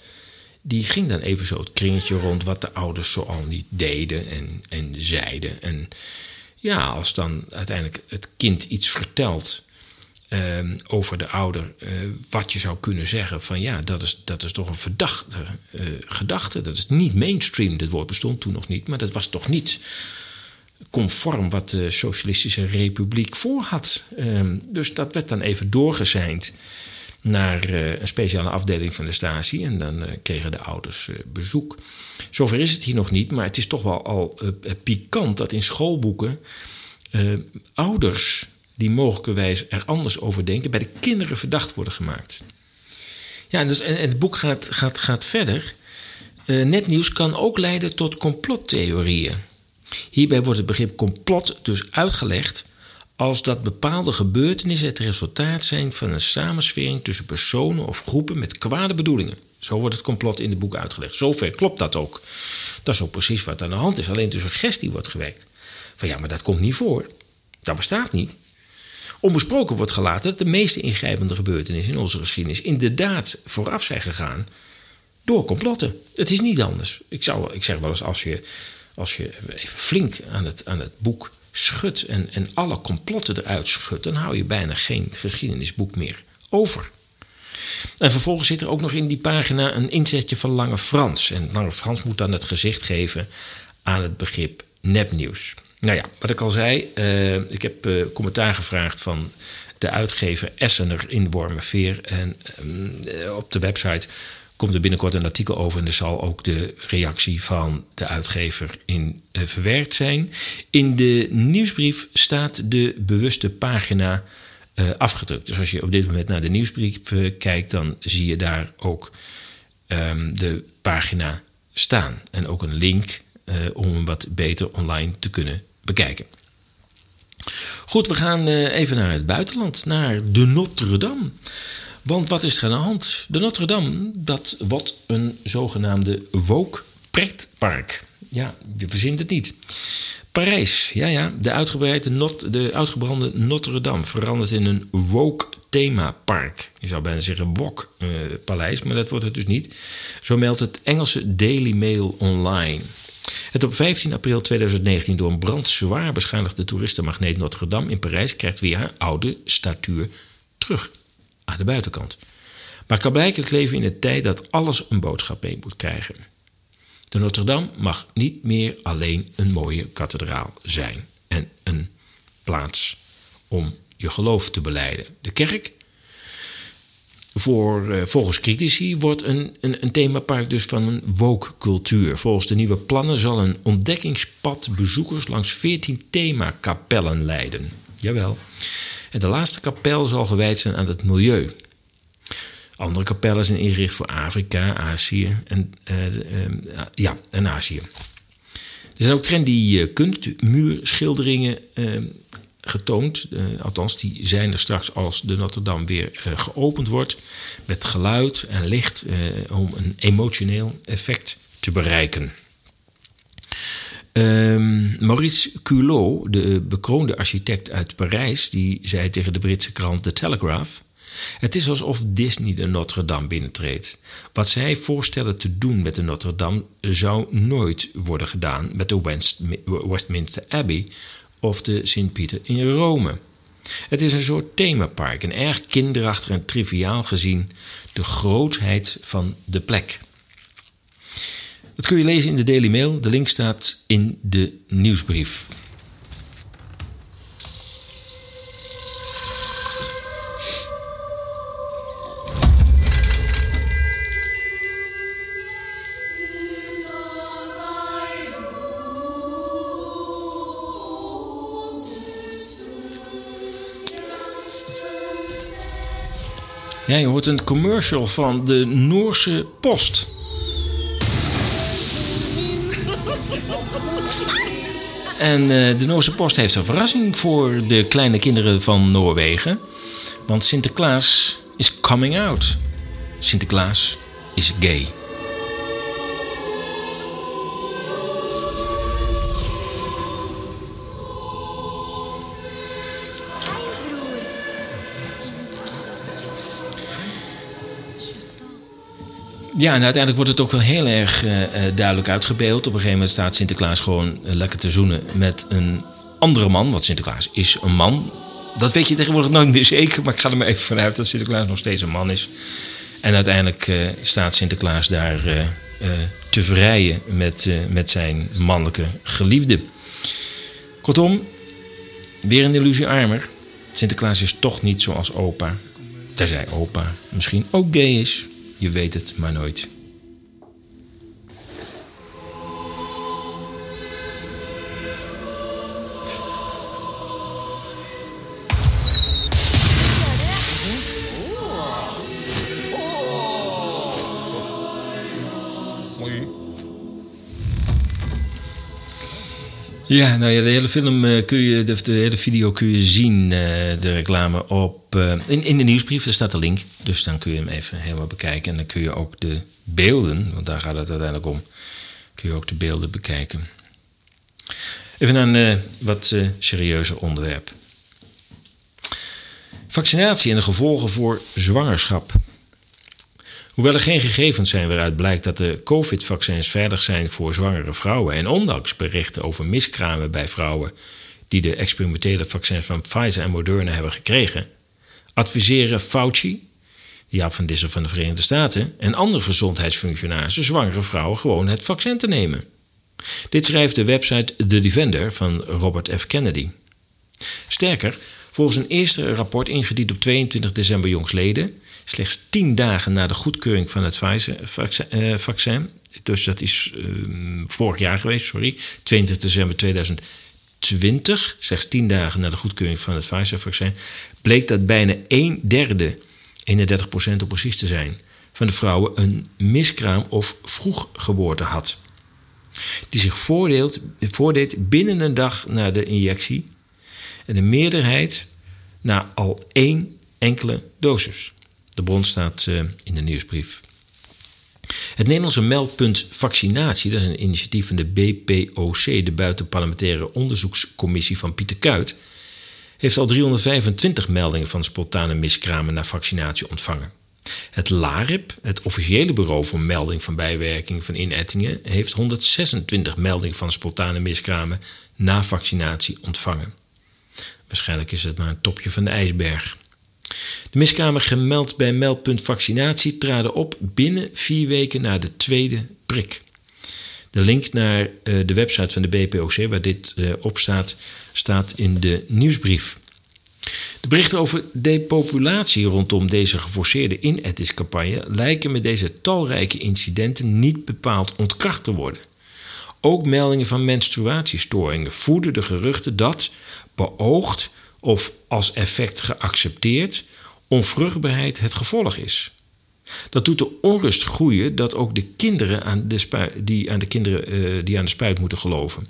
[0.63, 4.63] die ging dan even zo het kringetje rond wat de ouders zoal niet deden en,
[4.69, 5.63] en zeiden.
[5.63, 5.89] En
[6.57, 9.65] ja, als dan uiteindelijk het kind iets vertelt
[10.29, 11.91] ehm, over de ouder, uh,
[12.31, 15.37] wat je zou kunnen zeggen van ja, dat is, dat is toch een verdachte
[15.71, 16.61] uh, gedachte.
[16.61, 19.81] Dat is niet mainstream, dit woord bestond toen nog niet, maar dat was toch niet
[20.91, 24.05] conform wat de Socialistische Republiek voor had.
[24.17, 26.53] Ehm, dus dat werd dan even doorgezeind
[27.21, 29.65] naar uh, een speciale afdeling van de Stasi.
[29.65, 31.77] En dan uh, kregen de ouders uh, bezoek.
[32.31, 34.39] Zover is het hier nog niet, maar het is toch wel al
[34.83, 36.39] pikant dat in schoolboeken
[37.75, 42.43] ouders die mogelijkerwijs er anders over denken, bij de kinderen verdacht worden gemaakt.
[43.49, 45.75] Ja, dus, en, en het boek gaat, gaat, gaat verder.
[46.47, 49.50] netnieuws kan ook leiden tot complottheorieën.
[50.11, 52.65] Hierbij wordt het begrip complot dus uitgelegd
[53.17, 58.59] als dat bepaalde gebeurtenissen het resultaat zijn van een samenswering tussen personen of groepen met
[58.59, 59.39] kwade bedoelingen.
[59.59, 61.15] Zo wordt het complot in het boek uitgelegd.
[61.15, 62.21] Zover klopt dat ook.
[62.83, 64.09] Dat is ook precies wat aan de hand is.
[64.09, 65.47] Alleen de suggestie wordt gewekt.
[65.97, 67.07] Van ja, maar dat komt niet voor.
[67.63, 68.35] Dat bestaat niet.
[69.21, 74.49] Onbesproken wordt gelaten dat de meeste ingrijpende gebeurtenissen in onze geschiedenis inderdaad vooraf zijn gegaan
[75.25, 76.01] door complotten.
[76.15, 77.01] Het is niet anders.
[77.09, 78.43] Ik, zou, ik zeg wel eens, als je
[79.01, 83.69] als je even flink aan het, aan het boek schudt en, en alle complotten eruit
[83.69, 86.91] schudt, dan hou je bijna geen geschiedenisboek meer over.
[87.99, 91.31] En vervolgens zit er ook nog in die pagina een inzetje van Lange Frans.
[91.31, 93.29] En Lange Frans moet dan het gezicht geven
[93.83, 95.55] aan het begrip nepnieuws.
[95.81, 99.33] Nou ja, wat ik al zei, uh, ik heb uh, commentaar gevraagd van
[99.79, 102.01] de uitgever Essener in Wormerveer.
[102.05, 102.37] En
[103.05, 104.09] uh, op de website
[104.61, 108.79] komt er binnenkort een artikel over en er zal ook de reactie van de uitgever
[108.85, 110.33] in uh, verwerkt zijn.
[110.71, 114.25] In de nieuwsbrief staat de bewuste pagina
[114.75, 115.47] uh, afgedrukt.
[115.47, 118.73] Dus als je op dit moment naar de nieuwsbrief uh, kijkt, dan zie je daar
[118.77, 119.13] ook
[119.89, 121.43] um, de pagina
[121.73, 122.21] staan.
[122.31, 123.21] En ook een link
[123.73, 126.27] om hem wat beter online te kunnen bekijken.
[127.87, 131.31] Goed, we gaan even naar het buitenland, naar de Notre Dame.
[132.03, 133.27] Want wat is er aan de hand?
[133.29, 138.05] De Notre Dame, dat wordt een zogenaamde woke pretpark.
[138.29, 139.55] Ja, je verzint het niet.
[140.33, 146.73] Parijs, ja ja, de, uitgebreide de uitgebrande Notre Dame verandert in een woke themapark.
[146.79, 148.09] Je zou bijna zeggen wok uh,
[148.45, 149.75] paleis, maar dat wordt het dus niet.
[150.23, 152.83] Zo meldt het Engelse Daily Mail online.
[153.51, 158.37] Het op 15 april 2019 door een brand zwaar beschadigde toeristenmagneet Notre Dame in Parijs
[158.37, 160.09] krijgt weer haar oude statuur
[160.59, 160.91] terug
[161.51, 162.19] aan de buitenkant.
[162.87, 166.17] Maar kan blijkelijk leven in een tijd dat alles een boodschap mee moet krijgen.
[167.09, 171.89] De Notre Dame mag niet meer alleen een mooie kathedraal zijn en een
[172.45, 172.97] plaats
[173.49, 175.07] om je geloof te beleiden.
[175.21, 175.73] De kerk,
[177.35, 182.19] voor, uh, volgens critici, wordt een, een, een, themapark dus van een woke-cultuur.
[182.19, 187.71] Volgens de nieuwe plannen zal een ontdekkingspad bezoekers langs 14 themakapellen leiden.
[187.95, 188.39] Jawel.
[189.11, 191.51] En de laatste kapel zal gewijd zijn aan het milieu.
[192.77, 196.47] Andere kapellen zijn ingericht voor Afrika, Azië en, uh, uh,
[196.95, 197.81] ja, en Azië.
[198.97, 201.59] Er zijn ook trendy uh, kunstmuurschilderingen
[202.61, 203.27] getoond.
[203.31, 207.17] Uh, althans, die zijn er straks als de Notre Dame weer geopend wordt.
[207.65, 209.05] Met geluid en licht
[209.51, 212.33] om een emotioneel effect te bereiken.
[214.13, 220.13] Um, Maurice Culot, de bekroonde architect uit Parijs, die zei tegen de Britse krant The
[220.13, 220.83] Telegraph.
[221.39, 223.99] Het is alsof Disney de Notre Dame binnentreedt.
[224.33, 229.01] Wat zij voorstellen te doen met de Notre Dame zou nooit worden gedaan met de
[229.01, 230.89] West, Westminster Abbey
[231.41, 233.19] of de Sint-Pieter in Rome.
[233.89, 237.51] Het is een soort themapark en erg kinderachtig en triviaal gezien
[237.93, 240.01] de grootheid van de plek.
[241.81, 243.01] Dat kun je lezen in de Daily Mail.
[243.01, 245.47] De link staat in de nieuwsbrief.
[266.87, 270.20] Ja, je hoort een commercial van de Noorse Post.
[275.21, 279.61] En uh, de Noorse Post heeft een verrassing voor de kleine kinderen van Noorwegen.
[280.27, 282.57] Want Sinterklaas is coming out.
[283.19, 283.97] Sinterklaas
[284.35, 284.89] is gay.
[299.61, 301.33] Ja, en uiteindelijk wordt het ook wel heel erg uh,
[301.75, 302.61] duidelijk uitgebeeld.
[302.61, 305.85] Op een gegeven moment staat Sinterklaas gewoon uh, lekker te zoenen met een
[306.19, 306.71] andere man.
[306.71, 308.13] Want Sinterklaas is een man.
[308.59, 311.07] Dat weet je tegenwoordig nooit meer zeker, maar ik ga er maar even vanuit dat
[311.07, 312.29] Sinterklaas nog steeds een man is.
[313.01, 315.21] En uiteindelijk staat Sinterklaas daar
[316.31, 319.61] te vrijen met, met zijn mannelijke geliefde.
[320.81, 321.23] Kortom,
[322.21, 323.29] weer een illusie armer.
[323.73, 325.57] Sinterklaas is toch niet zoals opa.
[326.15, 328.29] Terzij opa misschien ook gay is.
[328.61, 329.69] Je weet het maar nooit.
[349.91, 353.23] Ja, nou ja, de hele film uh, kun je, de, hele video kun je zien,
[353.23, 353.31] uh,
[353.81, 356.05] de reclame, op, uh, in, in de nieuwsbrief.
[356.05, 356.61] Daar staat de link.
[356.83, 358.51] Dus dan kun je hem even helemaal bekijken.
[358.51, 361.43] En dan kun je ook de beelden, want daar gaat het uiteindelijk om,
[362.15, 363.49] kun je ook de beelden bekijken.
[364.99, 367.53] Even een wat serieuzer onderwerp.
[369.69, 372.13] Vaccinatie en de gevolgen voor zwangerschap.
[373.51, 378.15] Hoewel er geen gegevens zijn waaruit blijkt dat de COVID-vaccins veilig zijn voor zwangere vrouwen
[378.15, 380.73] en ondanks berichten over miskramen bij vrouwen
[381.29, 384.47] die de experimentele vaccins van Pfizer en Moderna hebben gekregen,
[385.15, 386.49] adviseren Fauci,
[387.09, 391.99] Jaap van Dissel van de Verenigde Staten en andere gezondheidsfunctionarissen zwangere vrouwen gewoon het vaccin
[391.99, 392.45] te nemen.
[393.29, 396.07] Dit schrijft de website The Defender van Robert F.
[396.07, 396.49] Kennedy.
[397.49, 397.99] Sterker,
[398.31, 403.71] volgens een eerste rapport ingediend op 22 december jongsleden slechts tien dagen na de goedkeuring
[403.71, 411.37] van het Pfizer-vaccin, eh, dus dat is ehm, vorig jaar geweest, sorry, 20 december 2020,
[411.39, 413.75] slechts tien dagen na de goedkeuring van het Pfizer-vaccin,
[414.23, 415.99] bleek dat bijna een derde,
[416.45, 417.97] 31 procent om precies te zijn,
[418.33, 421.79] van de vrouwen een miskraam of vroeggeboorte had.
[422.89, 426.49] Die zich voordeelt, voordeed binnen een dag na de injectie
[427.27, 428.27] en de meerderheid
[428.81, 431.33] na al één enkele dosis.
[431.81, 433.61] De bron staat uh, in de nieuwsbrief.
[434.95, 441.35] Het Nederlandse meldpunt vaccinatie, dat is een initiatief van de BPOC, de Buitenparlementaire Onderzoekscommissie van
[441.35, 441.95] Pieter Kuit,
[442.77, 446.93] heeft al 325 meldingen van spontane miskramen na vaccinatie ontvangen.
[447.51, 453.53] Het LARIP, het officiële bureau voor melding van bijwerkingen van inettingen, heeft 126 meldingen van
[453.53, 454.61] spontane miskramen
[454.97, 456.55] na vaccinatie ontvangen.
[457.47, 459.59] Waarschijnlijk is het maar een topje van de ijsberg.
[460.51, 466.23] De miskamer gemeld bij meldpunt vaccinatie traden op binnen vier weken na de tweede prik.
[467.11, 470.77] De link naar uh, de website van de BPOC, waar dit uh, op staat,
[471.13, 472.79] staat in de nieuwsbrief.
[473.81, 481.15] De berichten over depopulatie rondom deze geforceerde inettingscampagne lijken met deze talrijke incidenten niet bepaald
[481.17, 482.01] ontkracht te worden.
[482.81, 486.31] Ook meldingen van menstruatiestoringen voeden de geruchten dat,
[486.75, 490.05] beoogd of als effect geaccepteerd,
[490.49, 492.33] onvruchtbaarheid het gevolg is.
[493.09, 495.89] Dat doet de onrust groeien dat ook de kinderen aan
[496.35, 498.87] die, aan de kinderen, uh, die aan de spuit moeten geloven,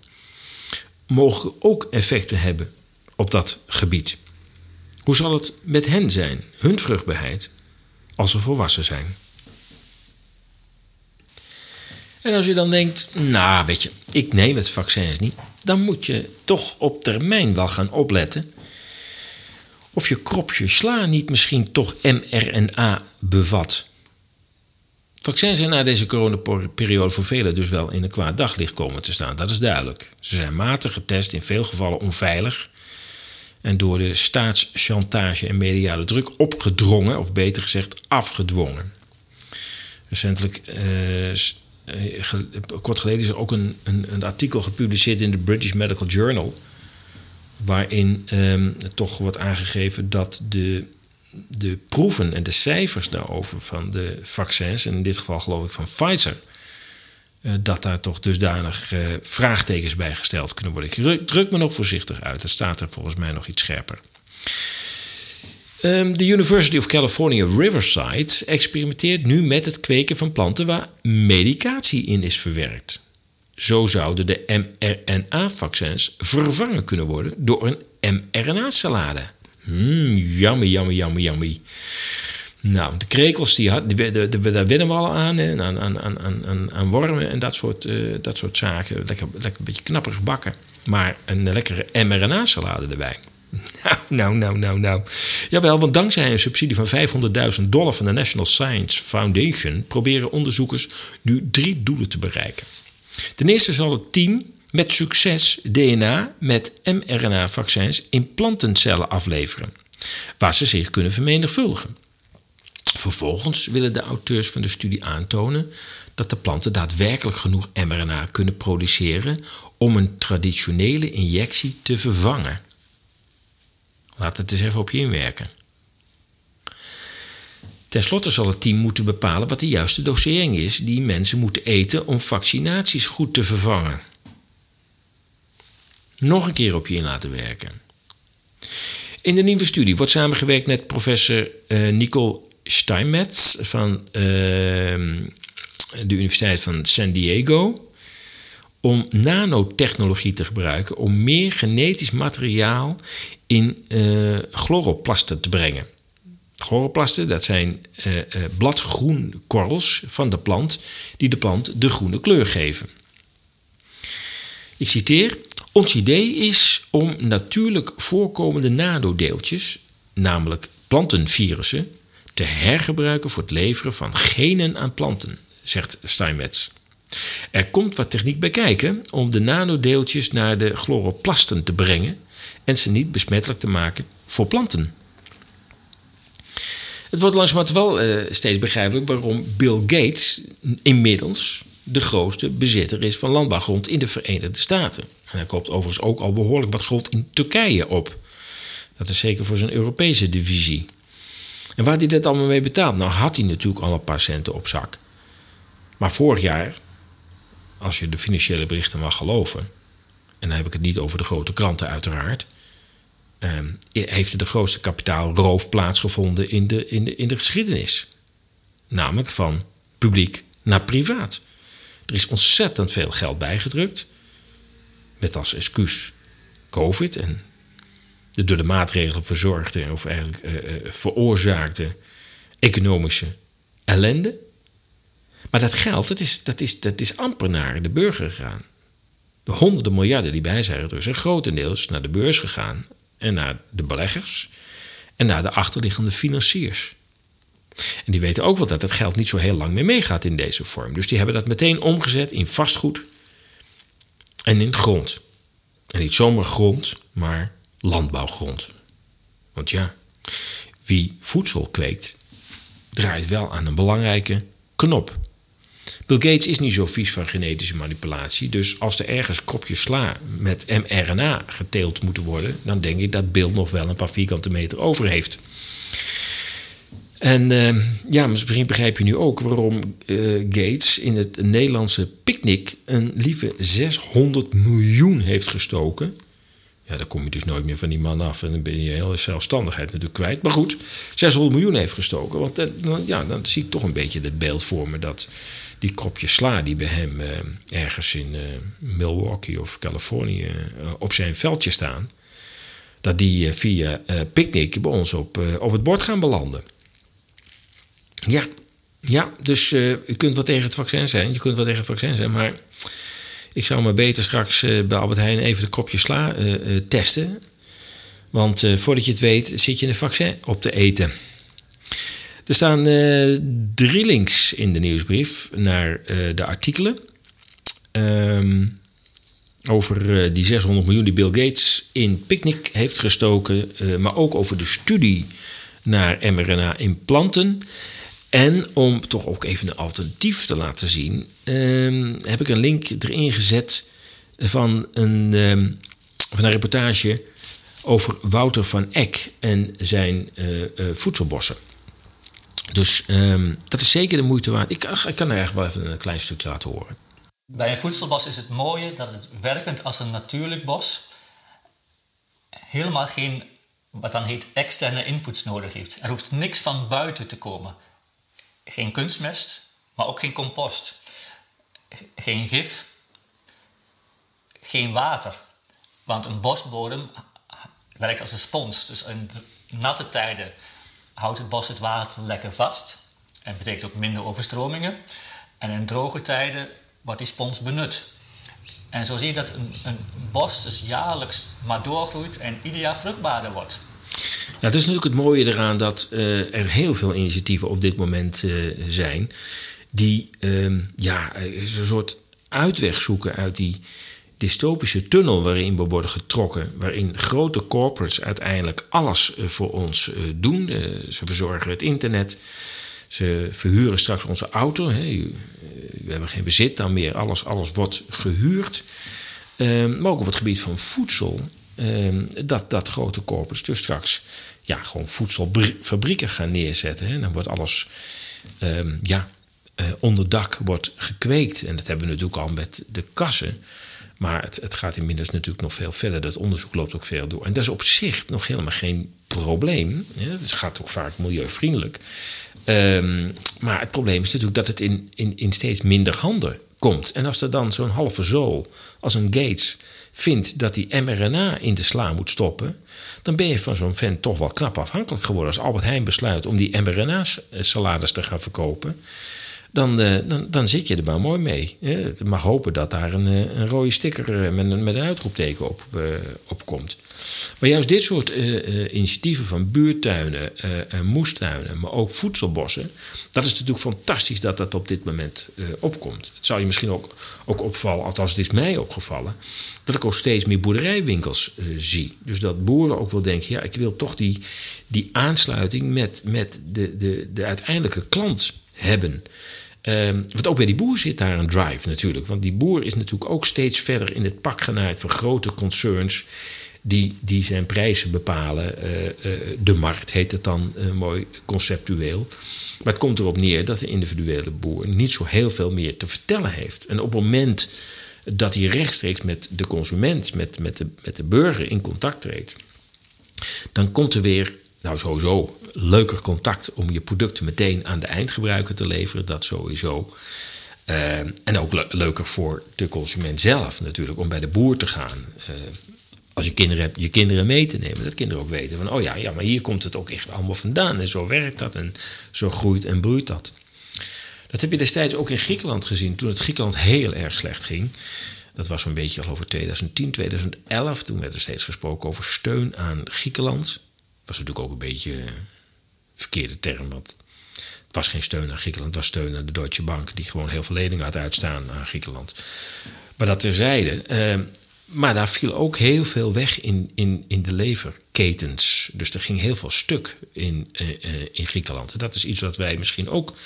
[1.07, 2.73] mogen ook effecten hebben
[3.17, 4.19] op dat gebied.
[5.03, 7.51] Hoe zal het met hen zijn, hun vruchtbaarheid,
[8.15, 9.17] als ze volwassen zijn?
[12.21, 16.07] En als je dan denkt, nou weet je, ik neem het vaccin niet, dan moet
[16.07, 18.53] je toch op termijn wel gaan opletten
[19.93, 23.89] of je kropje sla niet misschien toch mRNA bevat.
[25.23, 29.13] Vaccins zijn na deze coronaperiode voor velen dus wel in een kwaad daglicht komen te
[29.13, 29.37] staan.
[29.37, 30.11] Dat is duidelijk.
[30.21, 32.71] Ze zijn matig getest, in veel gevallen onveilig.
[33.61, 38.93] En door de staatschantage en mediale druk opgedrongen, of beter gezegd afgedwongen.
[40.09, 41.37] Recentelijk, eh, eh
[42.83, 46.55] kort geleden, is er ook een, een, een, artikel gepubliceerd in de British Medical Journal.
[47.65, 50.85] Waarin eh, toch wordt aangegeven dat de
[51.49, 55.71] de proeven en de cijfers daarover van de vaccins, en in dit geval geloof ik
[55.71, 56.37] van Pfizer,
[57.43, 60.91] uh, dat daar toch dusdanig uh, vraagtekens bij gesteld kunnen worden.
[60.91, 63.99] Ik druk me nog voorzichtig uit, dat staat er volgens mij nog iets scherper.
[65.83, 72.05] Um, de University of California Riverside experimenteert nu met het kweken van planten waar medicatie
[72.05, 73.01] in is verwerkt.
[73.61, 79.21] Zo zouden de mRNA-vaccins vervangen kunnen worden door een mRNA-salade.
[79.65, 81.61] Mmm, yummy, yummy, yummy.
[82.61, 86.73] Nou, de krekels, die had, die, daar winnen we al aan, hè, aan, aan, aan,
[86.73, 88.97] aan, wormen en dat soort, uh, dat soort zaken.
[89.07, 90.55] Lekker, lekker een beetje knapperig gebakken.
[90.85, 93.17] Maar een lekkere mRNA-salade erbij.
[94.09, 95.03] Nou, nou, nou, nou, nou.
[95.51, 96.87] Jawel, want dankzij een subsidie van
[97.61, 100.89] 500.000 dollar van de National Science Foundation proberen onderzoekers
[101.23, 102.67] nu drie doelen te bereiken.
[103.35, 109.75] Ten eerste zal het team met succes DNA met mRNA-vaccins in plantencellen afleveren,
[110.39, 111.97] waar ze zich kunnen vermenigvuldigen.
[112.99, 115.73] Vervolgens willen de auteurs van de studie aantonen
[116.15, 119.45] dat de planten daadwerkelijk genoeg mRNA kunnen produceren
[119.79, 122.61] om een traditionele injectie te vervangen.
[124.17, 125.51] Laat het eens even op je inwerken.
[127.91, 131.65] Ten slotte zal het team moeten bepalen wat de juiste dosering is die mensen moeten
[131.65, 134.01] eten om vaccinaties goed te vervangen
[136.21, 137.71] nog een keer op je in laten werken.
[139.21, 144.23] In de nieuwe studie wordt samengewerkt met professor uh, Nicole Steinmetz van uh,
[146.07, 147.91] de Universiteit van San Diego
[148.81, 152.97] om nanotechnologie te gebruiken om meer genetisch materiaal
[153.47, 155.87] in uh, chloroplasten te brengen.
[156.63, 158.23] Chloroplasten, dat zijn uh, uh,
[158.59, 160.81] bladgroenkorrels van de plant
[161.17, 162.89] die de plant de groene kleur geven.
[164.77, 165.39] Ik citeer:
[165.73, 169.79] ons idee is om natuurlijk voorkomende nanodeeltjes,
[170.13, 171.95] namelijk plantenvirussen,
[172.35, 176.71] te hergebruiken voor het leveren van genen aan planten, zegt Steinmetz.
[177.51, 182.19] Er komt wat techniek bij kijken om de nanodeeltjes naar de chloroplasten te brengen
[182.65, 184.95] en ze niet besmettelijk te maken voor planten.
[187.11, 190.41] Het wordt langzamerhand wel uh, steeds begrijpelijk waarom Bill Gates
[190.83, 195.03] inmiddels de grootste bezitter is van landbouwgrond in de Verenigde Staten.
[195.03, 198.19] En hij koopt overigens ook al behoorlijk wat grond in Turkije op.
[198.97, 200.87] Dat is zeker voor zijn Europese divisie.
[201.77, 202.97] En waar hij dat allemaal mee betaalt?
[202.97, 204.99] Nou had hij natuurlijk al een paar centen op zak.
[205.97, 206.75] Maar vorig jaar,
[207.79, 209.61] als je de financiële berichten mag geloven,
[210.39, 212.47] en dan heb ik het niet over de grote kranten uiteraard,
[213.41, 213.59] eh,
[213.93, 218.09] heeft de grootste kapitaalroof plaatsgevonden in de, in, de, in de geschiedenis.
[218.89, 219.63] Namelijk van
[219.99, 221.41] publiek naar privaat.
[222.07, 224.07] Er is ontzettend veel geld bijgedrukt.
[225.19, 226.13] Met als excuus
[226.71, 227.43] COVID en
[228.33, 231.97] de door de maatregelen verzorgde of eigenlijk uh, veroorzaakte
[232.59, 233.27] economische
[233.85, 234.39] ellende.
[235.51, 238.63] Maar dat geld, dat is, dat, is, dat is amper naar de burger gegaan.
[239.45, 242.87] De honderden miljarden die bij zijn dus zijn grotendeels naar de beurs gegaan
[243.21, 244.51] en naar de beleggers
[245.17, 246.95] en naar de achterliggende financiers.
[247.77, 250.37] En die weten ook wel dat het geld niet zo heel lang meer meegaat in
[250.37, 250.93] deze vorm.
[250.93, 253.03] Dus die hebben dat meteen omgezet in vastgoed
[254.45, 255.21] en in grond.
[255.87, 258.71] En niet zomaar grond, maar landbouwgrond.
[259.53, 259.95] Want ja,
[260.85, 262.17] wie voedsel kweekt,
[262.89, 264.45] draait wel aan een belangrijke
[264.77, 265.19] knop.
[266.11, 268.49] Bill Gates is niet zo vies van genetische manipulatie.
[268.49, 273.33] Dus als er ergens kopjes sla met mRNA geteeld moeten worden, dan denk ik dat
[273.33, 275.39] Bill nog wel een paar vierkante meter over heeft.
[277.19, 277.77] En uh,
[278.11, 283.55] ja, misschien begrijp je nu ook waarom uh, Gates in het Nederlandse picknick een lieve
[283.59, 286.15] 600 miljoen heeft gestoken.
[286.91, 288.91] Ja, dan kom je dus nooit meer van die man af en dan ben je
[288.91, 290.43] hele zelfstandigheid natuurlijk kwijt.
[290.43, 290.77] Maar goed,
[291.15, 292.39] 600 miljoen heeft gestoken.
[292.39, 295.29] Want uh, dan, ja, dan zie ik toch een beetje het beeld voor me dat
[295.79, 297.29] die kropjes sla die bij hem eh,
[297.83, 298.37] ergens in
[298.79, 300.51] Milwaukee of Californië
[300.99, 302.11] op zijn veldje staan
[303.01, 304.01] dat die via
[304.33, 306.63] Picnic bij ons op, op het bord gaan belanden.
[308.15, 308.47] Ja,
[309.01, 311.33] ja dus je kunt wel tegen het vaccin zijn.
[311.33, 312.55] Je kunt wel tegen het vaccin zijn, maar
[313.53, 316.35] ik zou maar beter straks bij Albert Heijn even de kopje sla
[316.89, 317.43] testen.
[318.31, 321.11] Want voordat je het weet, zit je een vaccin op te eten.
[322.47, 323.39] Er staan uh,
[323.75, 326.01] drie links in de nieuwsbrief naar
[326.35, 326.99] de artikelen.
[327.93, 328.79] Um,
[329.69, 333.73] over die 600 miljoen die Bill Gates in Picnic heeft gestoken.
[333.99, 335.27] maar ook over de studie
[335.83, 337.61] naar mRNA-implanten.
[338.29, 342.89] En om toch ook even een alternatief te laten zien, um, heb ik een link
[342.89, 343.89] erin gezet
[344.39, 345.81] van een, um,
[346.31, 347.23] van een reportage
[347.83, 350.29] over Wouter van Eck en zijn
[350.95, 351.57] voedselbossen.
[352.73, 354.71] Dus um, dat is zeker de moeite waard.
[354.71, 356.97] Ik, ik kan er echt wel even een klein stukje laten horen.
[357.45, 361.09] Bij een voedselbos is het mooie dat het werkend als een natuurlijk bos
[362.51, 363.43] helemaal geen,
[363.91, 365.99] wat dan heet, externe inputs nodig heeft.
[366.03, 367.77] Er hoeft niks van buiten te komen.
[368.65, 369.63] Geen kunstmest,
[369.95, 371.00] maar ook geen compost.
[372.17, 372.87] Geen gif,
[374.61, 375.39] geen water.
[376.05, 377.11] Want een bosbodem
[377.97, 378.87] werkt als een spons.
[378.87, 379.31] Dus in
[379.71, 380.53] natte tijden
[381.15, 382.99] houdt het bos het water lekker vast.
[383.43, 384.97] En betekent ook minder overstromingen.
[385.59, 386.69] En in droge tijden
[387.01, 388.13] wordt die spons benut.
[388.91, 389.99] En zo zie je dat een, een
[390.31, 393.83] bos dus jaarlijks maar doorgroeit en ieder jaar vruchtbaarder wordt.
[394.61, 397.97] Ja, het is natuurlijk het mooie eraan dat uh, er heel veel initiatieven op dit
[397.97, 399.31] moment uh, zijn.
[399.91, 402.17] Die uh, ja, een soort
[402.49, 403.81] uitweg zoeken uit die
[404.41, 410.23] dystopische tunnel waarin we worden getrokken, waarin grote corporates uiteindelijk alles eh, voor ons eh,
[410.35, 410.69] doen.
[410.69, 412.37] Eh, ze verzorgen het internet,
[413.09, 414.87] ze verhuren straks onze auto.
[414.87, 418.85] We hebben geen bezit dan meer, alles, alles wordt gehuurd.
[419.57, 421.41] Ehm, maar ook op het gebied van voedsel,
[421.75, 424.23] ehm, dat, dat grote corporates dus straks
[424.63, 427.21] ja, gewoon voedselfabrieken gaan neerzetten.
[427.21, 427.89] Dan wordt alles
[428.59, 429.31] ehm, ja,
[429.99, 431.65] onder dak wordt gekweekt.
[431.65, 433.57] En dat hebben we natuurlijk al met de kassen.
[434.17, 436.21] Maar het, het gaat inmiddels natuurlijk nog veel verder.
[436.21, 437.45] Dat onderzoek loopt ook veel door.
[437.45, 440.07] En dat is op zich nog helemaal geen probleem.
[440.19, 441.99] Het gaat ook vaak milieuvriendelijk.
[442.65, 447.13] Um, maar het probleem is natuurlijk dat het in, in, in steeds minder handen komt.
[447.13, 449.77] En als er dan zo'n halve zool als een Gates
[450.13, 452.77] vindt dat hij mRNA in de sla moet stoppen,
[453.23, 455.55] dan ben je van zo'n vent toch wel knap afhankelijk geworden.
[455.55, 459.01] Als Albert Heijn besluit om die mRNA-salades te gaan verkopen,
[459.73, 461.77] dan, uh, dan, dan zit je er maar mooi mee.
[461.81, 465.03] Je mag hopen dat daar een, eh, een rode sticker eh, met een, met een
[465.03, 466.03] uitroepteken op, uh,
[466.49, 466.97] op komt.
[467.59, 470.53] Maar juist dit soort uh, initiatieven van buurtuinen,
[471.03, 472.91] moestuinen, maar ook voedselbossen,
[473.31, 475.49] dat is natuurlijk fantastisch dat dat op dit moment
[475.81, 476.33] opkomt.
[476.35, 479.37] Het zou je misschien ook, ook opvallen, althans het is mij opgevallen,
[479.85, 482.17] dat ik ook steeds meer boerderijwinkels zie.
[482.25, 484.39] Dus dat boeren ook wel denken, ja, ik wil toch die,
[484.87, 489.23] die aansluiting met, met de, de, de uiteindelijke klant hebben.
[489.83, 492.27] Um, want ook bij die boer zit daar een drive natuurlijk.
[492.27, 496.25] Want die boer is natuurlijk ook steeds verder in het pak genaaid van grote concerns.
[496.83, 498.75] Die, die zijn prijzen bepalen.
[498.85, 499.13] Uh, uh,
[499.63, 502.27] de markt heet het dan uh, mooi conceptueel.
[502.83, 506.07] Maar het komt erop neer dat de individuele boer niet zo heel veel meer te
[506.07, 506.87] vertellen heeft.
[506.87, 507.71] En op het moment
[508.25, 512.57] dat hij rechtstreeks met de consument, met, met, de, met de burger in contact treedt,
[513.73, 518.75] dan komt er weer nou, sowieso leuker contact om je producten meteen aan de eindgebruiker
[518.75, 519.27] te leveren.
[519.27, 520.15] Dat sowieso.
[520.87, 525.25] Uh, en ook leuker voor de consument zelf natuurlijk, om bij de boer te gaan.
[525.51, 525.57] Uh,
[526.33, 528.05] als je kinderen hebt, je kinderen mee te nemen.
[528.05, 530.55] Dat kinderen ook weten van, oh ja, ja, maar hier komt het ook echt allemaal
[530.55, 531.01] vandaan.
[531.01, 531.95] En zo werkt dat en
[532.31, 533.53] zo groeit en broeit dat.
[534.47, 537.91] Dat heb je destijds ook in Griekenland gezien, toen het Griekenland heel erg slecht ging.
[538.55, 541.03] Dat was zo'n beetje al over 2010, 2011.
[541.03, 543.81] Toen werd er steeds gesproken over steun aan Griekenland
[544.31, 545.47] was natuurlijk ook een beetje een
[546.15, 546.91] verkeerde term.
[546.91, 547.17] Want
[547.87, 550.49] het was geen steun aan Griekenland, het was steun aan de Deutsche Bank, die gewoon
[550.49, 552.35] heel veel leningen had uitstaan aan Griekenland.
[553.17, 554.05] Maar dat terzijde.
[554.11, 554.45] Uh,
[554.85, 558.91] maar daar viel ook heel veel weg in, in, in de leverketens.
[558.93, 560.89] Dus er ging heel veel stuk in, uh,
[561.33, 561.93] in Griekenland.
[561.93, 563.37] En dat is iets wat wij misschien ook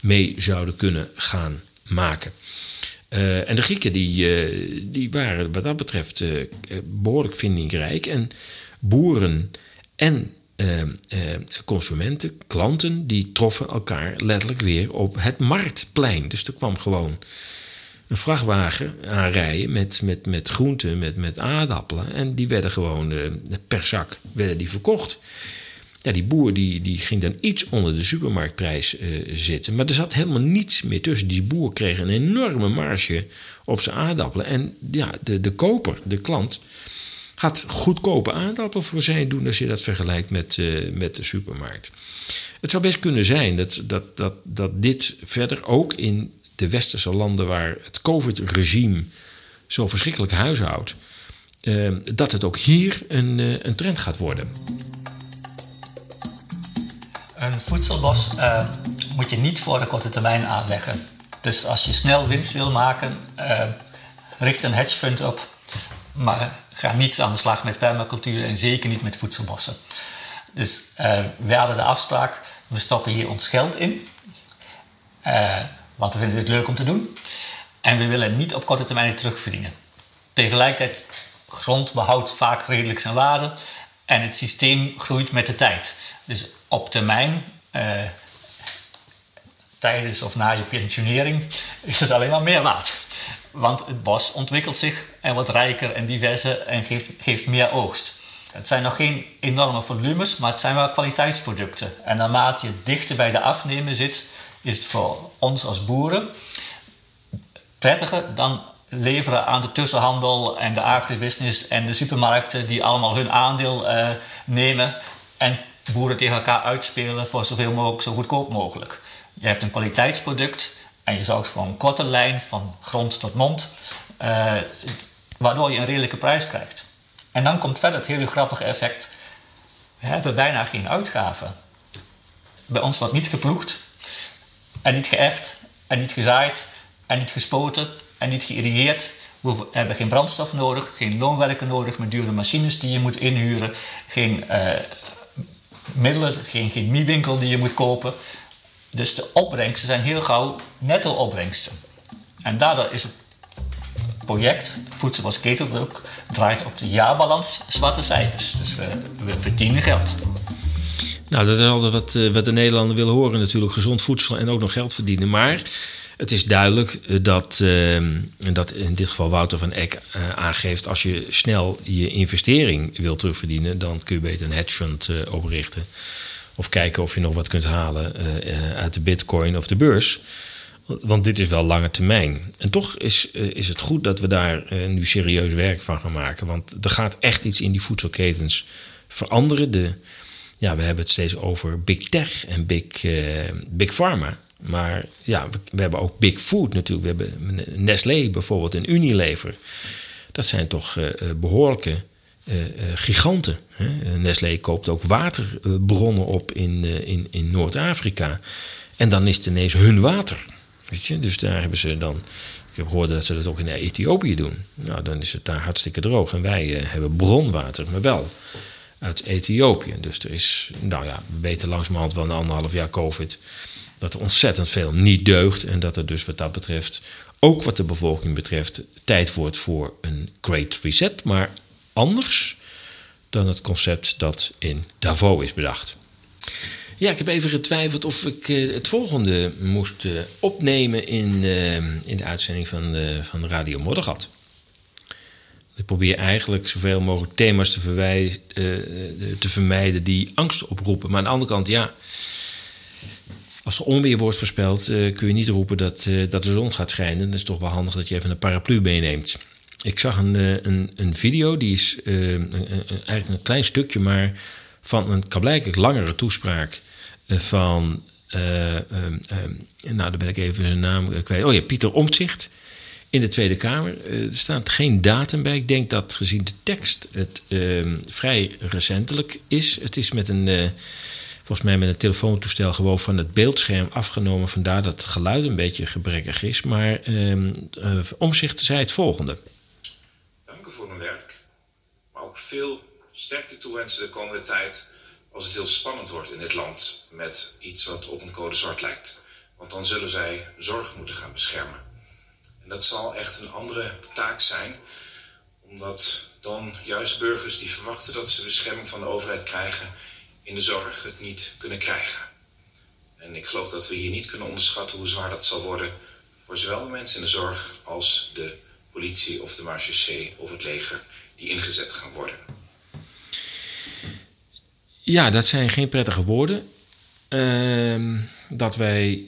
[0.00, 2.32] mee zouden kunnen gaan maken.
[3.46, 6.24] En de Grieken die, die waren wat dat betreft
[6.84, 8.06] behoorlijk vindingrijk.
[8.06, 8.30] En
[8.78, 9.50] boeren
[10.02, 10.88] en uh, uh,
[11.64, 16.28] consumenten, klanten, die troffen elkaar letterlijk weer op het marktplein.
[16.28, 17.18] Dus er kwam gewoon
[18.06, 22.12] een vrachtwagen aanrijden met, met, met groenten, met, met aardappelen.
[22.12, 23.18] En die werden gewoon uh,
[23.68, 25.18] per zak werden die verkocht.
[26.00, 28.96] Ja, die boer die, die ging dan iets onder de supermarktprijs
[29.32, 29.74] zitten.
[29.74, 31.28] Maar er zat helemaal niets meer tussen.
[31.28, 33.26] Die boer kreeg een enorme marge
[33.64, 34.46] op zijn aardappelen.
[34.46, 36.60] En ja, de, de koper, de klant,
[37.42, 41.90] had goedkope aardappelen voor zijn doen als je dat vergelijkt met, uh, met de supermarkt.
[42.60, 47.14] Het zou best kunnen zijn dat, dat, dat, dat dit verder ook in de westerse
[47.14, 49.04] landen waar het COVID-regime
[49.66, 50.94] zo verschrikkelijk huishoudt,
[51.62, 54.52] uh, dat het ook hier een, uh, een trend gaat worden.
[57.36, 58.30] Een voedselbos
[59.14, 61.00] moet je niet voor de korte termijn aanleggen.
[61.40, 63.16] Dus als je snel winst wil maken,
[64.38, 65.50] richt een hedge fund op.
[66.12, 69.76] Maar ga niet aan de slag met permacultuur en zeker niet met voedselbossen.
[70.52, 74.08] Dus uh, we hadden de afspraak, we stoppen hier ons geld in.
[75.26, 75.58] Uh,
[75.96, 77.18] want we vinden dit leuk om te doen.
[77.80, 79.72] En we willen niet op korte termijn terugverdienen.
[80.32, 81.06] Tegelijkertijd,
[81.48, 83.52] grond behoudt vaak redelijk zijn waarde.
[84.04, 85.94] En het systeem groeit met de tijd.
[86.24, 88.02] Dus op termijn, uh,
[89.78, 91.44] tijdens of na je pensionering,
[91.80, 93.06] is het alleen maar meer waard.
[93.52, 98.14] Want het bos ontwikkelt zich en wordt rijker en diverser en geeft, geeft meer oogst.
[98.52, 102.04] Het zijn nog geen enorme volumes, maar het zijn wel kwaliteitsproducten.
[102.04, 104.26] En naarmate je dichter bij de afnemer zit,
[104.60, 106.28] is het voor ons als boeren
[107.82, 113.32] prettiger dan leveren aan de tussenhandel en de agribusiness en de supermarkten die allemaal hun
[113.32, 114.08] aandeel uh,
[114.44, 114.94] nemen
[115.36, 115.58] en
[115.92, 119.00] boeren tegen elkaar uitspelen voor zoveel mogelijk, zo goedkoop mogelijk.
[119.34, 120.76] Je hebt een kwaliteitsproduct
[121.12, 123.72] en je zorgt voor een korte lijn van grond tot mond,
[124.22, 124.56] uh,
[125.38, 126.86] waardoor je een redelijke prijs krijgt.
[127.32, 129.08] En dan komt verder het hele grappige effect.
[129.98, 131.54] We hebben bijna geen uitgaven.
[132.66, 133.80] Bij ons wordt niet geploegd,
[134.82, 135.56] en niet geëcht,
[135.86, 136.66] en niet gezaaid,
[137.06, 137.88] en niet gespoten,
[138.18, 139.10] en niet geïrrigeerd.
[139.40, 143.74] We hebben geen brandstof nodig, geen loonwerken nodig met dure machines die je moet inhuren,
[144.08, 144.70] geen uh,
[145.92, 148.14] middelen, geen chemiewinkel die je moet kopen.
[148.94, 151.72] Dus de opbrengsten zijn heel gauw netto-opbrengsten.
[152.42, 153.12] En daardoor is het
[154.24, 158.52] project Voedsel als Ketelbroek draait op de jaarbalans zwarte cijfers.
[158.52, 160.16] Dus we, we verdienen geld.
[161.28, 163.72] Nou, dat is altijd wat, eh, wat de Nederlander willen horen natuurlijk.
[163.72, 165.30] Gezond voedsel en ook nog geld verdienen.
[165.30, 165.62] Maar
[166.16, 170.00] het is duidelijk eh, dat, en uh, dat in dit geval Wouter van Eck
[170.34, 170.88] aangeeft...
[170.88, 173.78] als je snel je investering wil terugverdienen...
[173.78, 175.84] dan kun je beter een hedge fund oprichten.
[176.54, 178.14] Of kijken of je nog wat kunt halen
[178.74, 180.20] uit de bitcoin of de beurs.
[180.86, 182.54] Want dit is wel lange termijn.
[182.58, 186.46] En toch is, is het goed dat we daar nu serieus werk van gaan maken.
[186.46, 188.66] Want er gaat echt iets in die voedselketens
[189.08, 189.70] veranderen.
[189.70, 189.94] De,
[190.58, 192.84] ja, we hebben het steeds over big tech en big,
[193.68, 194.38] big pharma.
[194.62, 197.18] Maar ja, we, hebben ook big food natuurlijk.
[197.18, 199.54] We hebben Nestlé bijvoorbeeld en Unilever.
[200.32, 202.02] Dat zijn toch uh, behoorlijke
[202.94, 203.58] giganten.
[203.68, 204.18] Hè?
[204.18, 208.40] Nestlé koopt ook waterbronnen op in, in, in Noord-Afrika.
[208.96, 210.44] En dan is het ineens hun water.
[210.88, 211.18] Weet je?
[211.18, 212.16] Dus daar hebben ze dan.
[212.70, 214.56] Ik heb gehoord dat ze dat ook in Ethiopië doen.
[214.74, 216.32] Nou, dan is het daar hartstikke droog.
[216.32, 218.28] En wij hebben bronwater, maar wel
[218.98, 219.94] uit Ethiopië.
[220.00, 223.38] Dus er is, nou ja, we weten langzamerhand wel een anderhalf jaar COVID
[223.98, 225.64] dat er ontzettend veel niet deugt.
[225.64, 227.02] En dat er dus wat dat betreft,
[227.38, 231.24] ook wat de bevolking betreft, tijd wordt voor een great reset.
[231.24, 231.50] Maar
[231.92, 232.56] anders
[233.30, 235.96] dan het concept dat in Davos is bedacht.
[236.96, 240.06] Ja, ik heb even getwijfeld of ik het volgende moest
[240.40, 241.44] opnemen in,
[242.04, 244.28] in de uitzending van, van Radio Moddergat.
[245.74, 248.38] Ik probeer eigenlijk zoveel mogelijk thema's te,
[249.38, 251.08] te vermijden die angst oproepen.
[251.10, 251.94] Maar aan de andere kant, ja.
[253.62, 257.26] Als er onweer wordt voorspeld, kun je niet roepen dat, dat de zon gaat schijnen.
[257.26, 259.38] Dat is toch wel handig dat je even een paraplu meeneemt.
[259.82, 260.34] Ik zag een,
[260.66, 262.52] een, een video, die is een,
[262.88, 264.32] eigenlijk een klein stukje, maar
[264.80, 266.80] van een blijkbaar langere toespraak
[267.26, 268.02] van.
[269.82, 271.44] nou, dan ben ik even zijn naam kwijt.
[271.44, 272.50] Oh ja, Pieter Omtzigt
[273.12, 274.10] in de Tweede Kamer.
[274.10, 275.56] er staat geen datum bij.
[275.56, 279.80] Ik denk dat gezien de tekst het uh, vrij recentelijk is.
[279.80, 280.68] Het is met een, uh,
[281.36, 284.48] volgens mij met een telefoontoestel gewoon van het beeldscherm afgenomen.
[284.48, 286.62] Vandaar dat het geluid een beetje gebrekkig is.
[286.62, 287.50] Maar uh,
[288.18, 289.38] Omzicht zei het volgende.
[290.46, 291.40] Dank u voor mijn werk.
[292.12, 292.82] Maar ook veel
[293.12, 294.88] sterkte toewensen de komende tijd.
[295.32, 298.80] Als het heel spannend wordt in dit land met iets wat op een code zwart
[298.80, 299.22] lijkt.
[299.56, 301.80] Want dan zullen zij zorg moeten gaan beschermen.
[302.62, 304.80] En dat zal echt een andere taak zijn,
[305.60, 309.94] omdat dan juist burgers die verwachten dat ze bescherming van de overheid krijgen,
[310.42, 312.28] in de zorg het niet kunnen krijgen.
[313.16, 315.92] En ik geloof dat we hier niet kunnen onderschatten hoe zwaar dat zal worden
[316.44, 318.58] voor zowel de mensen in de zorg als de
[318.90, 321.02] politie of de marechaussee of het leger
[321.48, 322.34] ingezet gaan worden.
[325.00, 326.68] Ja, dat zijn geen prettige woorden.
[327.28, 328.18] Uh,
[328.48, 329.26] dat wij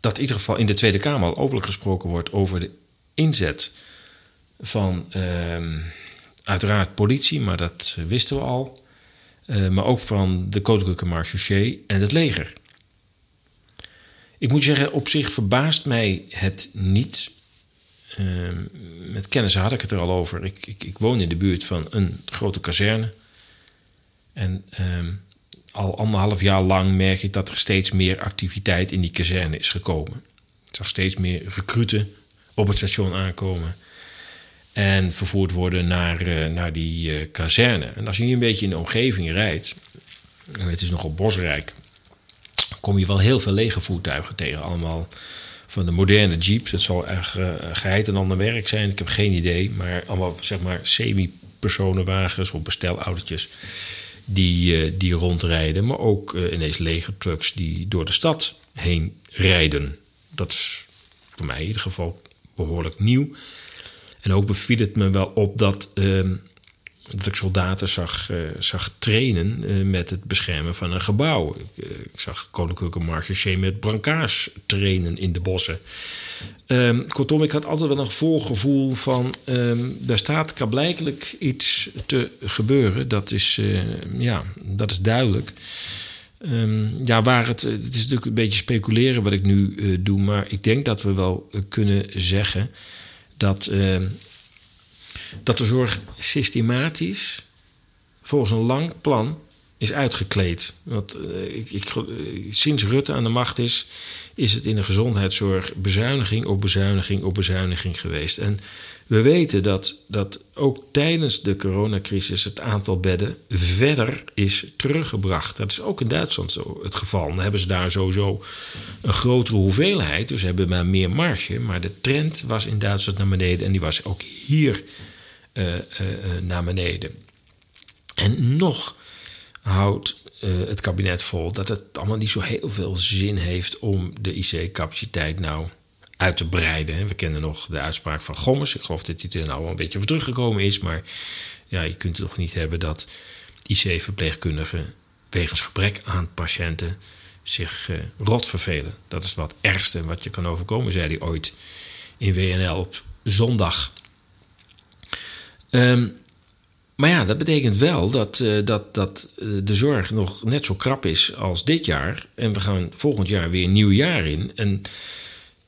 [0.00, 2.70] dat in ieder geval in de Tweede Kamer al openlijk gesproken wordt over de
[3.14, 3.72] inzet
[4.60, 5.82] van uh,
[6.42, 8.82] uiteraard politie, maar dat wisten we al.
[9.70, 12.52] maar ook van de Koninklijke Marechaussee en het leger.
[14.38, 17.30] Ik moet zeggen, op zich verbaast mij het niet.
[18.18, 18.62] Ehm,
[19.12, 20.44] met kennis had ik het er al over.
[20.44, 23.12] Ik, ik, ik, woon in de buurt van een grote kazerne.
[24.32, 25.10] En ehm,
[25.72, 29.68] al anderhalf jaar lang merk ik dat er steeds meer activiteit in die kazerne is
[29.68, 30.22] gekomen.
[30.68, 32.14] Ik zag steeds meer recruten
[32.54, 33.76] op het station aankomen.
[34.72, 37.86] En vervoerd worden naar, uh, naar die uh, kazerne.
[37.86, 39.76] En als je hier een beetje in de omgeving rijdt.
[40.52, 41.74] En het is nogal bosrijk
[42.80, 44.62] kom je wel heel veel lege voertuigen tegen.
[44.62, 45.08] Allemaal
[45.70, 46.70] van de moderne jeeps.
[46.70, 48.90] Het zal echt uh, geheid een ander werk zijn.
[48.90, 49.70] Ik heb geen idee.
[49.70, 53.48] Maar allemaal zeg maar semi-personenwagens of bestelautootjes
[54.24, 55.86] die, uh, die rondrijden.
[55.86, 59.96] Maar ook uh, ineens legertrucks die door de stad heen rijden.
[60.28, 60.86] Dat is
[61.36, 62.22] voor mij in ieder geval
[62.54, 63.30] behoorlijk nieuw.
[64.20, 66.34] En ook beviel het me wel op dat ehm,
[67.14, 71.56] dat ik soldaten zag, uh, zag trainen uh, met het beschermen van een gebouw.
[71.56, 75.78] Ik, uh, ik zag Koninklijke Marche met brancards trainen in de bossen.
[76.66, 79.34] Um, kortom, ik had altijd wel een voorgevoel van...
[79.44, 83.08] Um, daar staat blijkelijk iets te gebeuren.
[83.08, 83.60] Dat is,
[84.18, 85.52] ja, dat is duidelijk.
[86.50, 90.20] Um, ja, waar het, het is natuurlijk een beetje speculeren wat ik nu doe...
[90.20, 92.70] maar ik denk dat we wel kunnen zeggen
[93.36, 93.70] dat
[95.42, 97.44] dat de zorg systematisch
[98.22, 99.38] volgens een lang plan
[99.78, 100.74] is uitgekleed.
[100.82, 101.94] Want uh, ik, ik,
[102.50, 103.86] sinds Rutte aan de macht is,
[104.34, 108.38] is het in de gezondheidszorg bezuiniging op bezuiniging op bezuiniging geweest.
[108.38, 108.60] En
[109.06, 115.56] we weten dat, dat ook tijdens de coronacrisis het aantal bedden verder is teruggebracht.
[115.56, 117.26] Dat is ook in Duitsland zo het geval.
[117.26, 118.42] Dan hebben ze daar sowieso
[119.00, 121.60] een grotere hoeveelheid, dus hebben maar meer marge.
[121.60, 124.82] Maar de trend was in Duitsland naar beneden en die was ook hier
[126.42, 127.24] naar beneden.
[128.14, 128.96] En nog
[129.62, 134.34] houdt het kabinet vol dat het allemaal niet zo heel veel zin heeft om de
[134.34, 135.68] IC-capaciteit nou
[136.16, 137.06] uit te breiden.
[137.06, 138.74] We kennen nog de uitspraak van Gommers.
[138.74, 140.78] Ik geloof dat hij er nou wel een beetje voor teruggekomen is.
[140.78, 141.02] Maar
[141.66, 143.06] ja, je kunt het toch niet hebben dat
[143.66, 144.94] IC-verpleegkundigen
[145.30, 146.98] wegens gebrek aan patiënten
[147.42, 148.94] zich rot vervelen.
[149.08, 151.54] Dat is wat ergste wat je kan overkomen, zei hij ooit
[152.16, 153.92] in WNL op zondag.
[155.70, 156.12] Um,
[156.94, 160.74] maar ja, dat betekent wel dat, uh, dat, dat uh, de zorg nog net zo
[160.74, 162.26] krap is als dit jaar.
[162.34, 164.52] En we gaan volgend jaar weer een nieuw jaar in.
[164.54, 164.82] En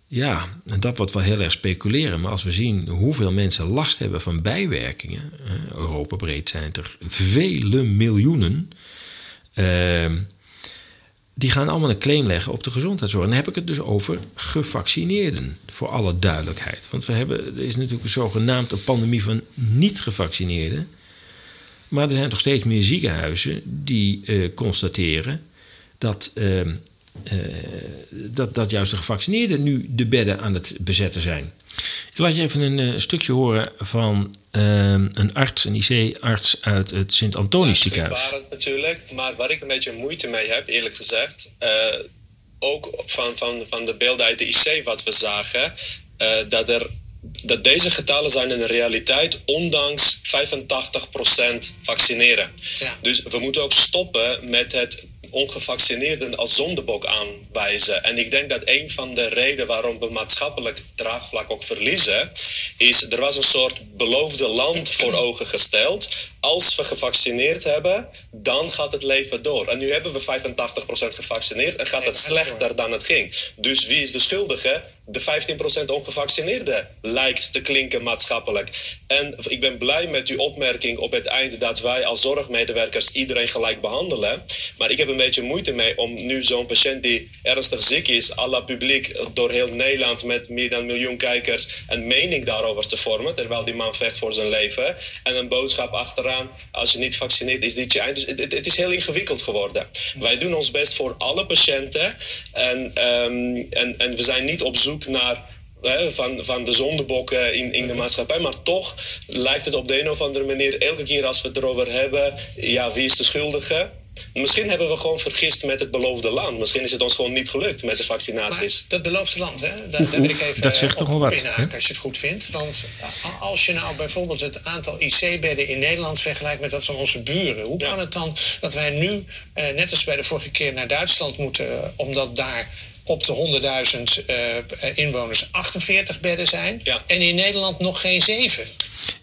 [0.06, 0.48] ja,
[0.78, 2.20] dat wordt wel heel erg speculeren.
[2.20, 5.32] Maar als we zien hoeveel mensen last hebben van bijwerkingen.
[5.74, 8.70] Europa breed zijn het er vele miljoenen.
[9.54, 10.04] Uh,
[11.40, 13.24] die gaan allemaal een claim leggen op de gezondheidszorg.
[13.24, 16.88] En dan heb ik het dus over gevaccineerden, voor alle duidelijkheid.
[16.90, 20.88] Want we hebben, er is natuurlijk een zogenaamd een pandemie van niet-gevaccineerden.
[21.88, 25.42] Maar er zijn toch steeds meer ziekenhuizen die uh, constateren
[25.98, 26.60] dat uh,
[28.10, 31.52] dat, dat juist de gevaccineerden nu de bedden aan het bezetten zijn.
[32.12, 36.90] Ik laat je even een uh, stukje horen van uh, een arts, een IC-arts uit
[36.90, 38.34] het Sint-Antonisch ziekenhuis.
[38.50, 41.68] natuurlijk, maar waar ik een beetje moeite mee heb, eerlijk gezegd, uh,
[42.58, 45.72] ook van, van, van de beelden uit de IC wat we zagen,
[46.48, 46.86] dat er
[47.42, 50.20] dat deze getallen zijn in de realiteit ondanks 85%
[51.82, 52.50] vaccineren.
[52.78, 52.94] Ja.
[53.02, 58.02] Dus we moeten ook stoppen met het ongevaccineerden als zondebok aanwijzen.
[58.02, 62.32] En ik denk dat een van de redenen waarom we maatschappelijk draagvlak ook verliezen,
[62.76, 66.08] is er was een soort beloofde land voor ogen gesteld.
[66.40, 69.66] Als we gevaccineerd hebben, dan gaat het leven door.
[69.66, 73.34] En nu hebben we 85% gevaccineerd en gaat het slechter dan het ging.
[73.56, 74.82] Dus wie is de schuldige?
[75.04, 75.20] De
[75.84, 78.98] 15% ongevaccineerde lijkt te klinken maatschappelijk.
[79.06, 83.48] En ik ben blij met uw opmerking op het eind dat wij als zorgmedewerkers iedereen
[83.48, 84.42] gelijk behandelen.
[84.78, 88.36] Maar ik heb een beetje moeite mee om nu zo'n patiënt die ernstig ziek is,
[88.36, 92.86] à la publiek door heel Nederland met meer dan een miljoen kijkers, een mening daarover
[92.86, 93.34] te vormen.
[93.34, 94.96] Terwijl die man vecht voor zijn leven.
[95.22, 95.92] En een boodschap
[96.70, 98.14] als je niet vaccineert, is dit je eind.
[98.14, 99.86] Dus het, is heel ingewikkeld geworden.
[100.18, 102.16] Wij doen ons best voor alle patiënten.
[102.52, 105.42] En, um, en, en we zijn niet op zoek naar
[106.08, 108.38] van, van de zondebokken in, in de maatschappij.
[108.38, 108.94] Maar toch
[109.26, 112.34] lijkt het op de een of andere manier, elke keer als we het erover hebben,
[112.56, 113.90] ja, wie is de schuldige?
[114.34, 116.58] Misschien hebben we gewoon vergist met het beloofde land.
[116.58, 118.80] Misschien is het ons gewoon niet gelukt met de vaccinaties.
[118.80, 119.88] Maar dat beloofde land, hè?
[119.90, 121.32] Daar, daar wil ik even dat zegt toch wel wat,
[121.74, 122.50] als je het goed vindt.
[122.50, 122.84] Want
[123.40, 127.64] als je nou bijvoorbeeld het aantal IC-bedden in Nederland vergelijkt met dat van onze buren.
[127.64, 130.88] Hoe kan het dan dat wij nu, eh, net als bij de vorige keer, naar
[130.88, 132.68] Duitsland moeten, omdat daar
[133.04, 134.56] op de 100.000 uh,
[134.94, 136.80] inwoners 48 bedden zijn.
[136.82, 137.02] Ja.
[137.06, 138.64] En in Nederland nog geen 7.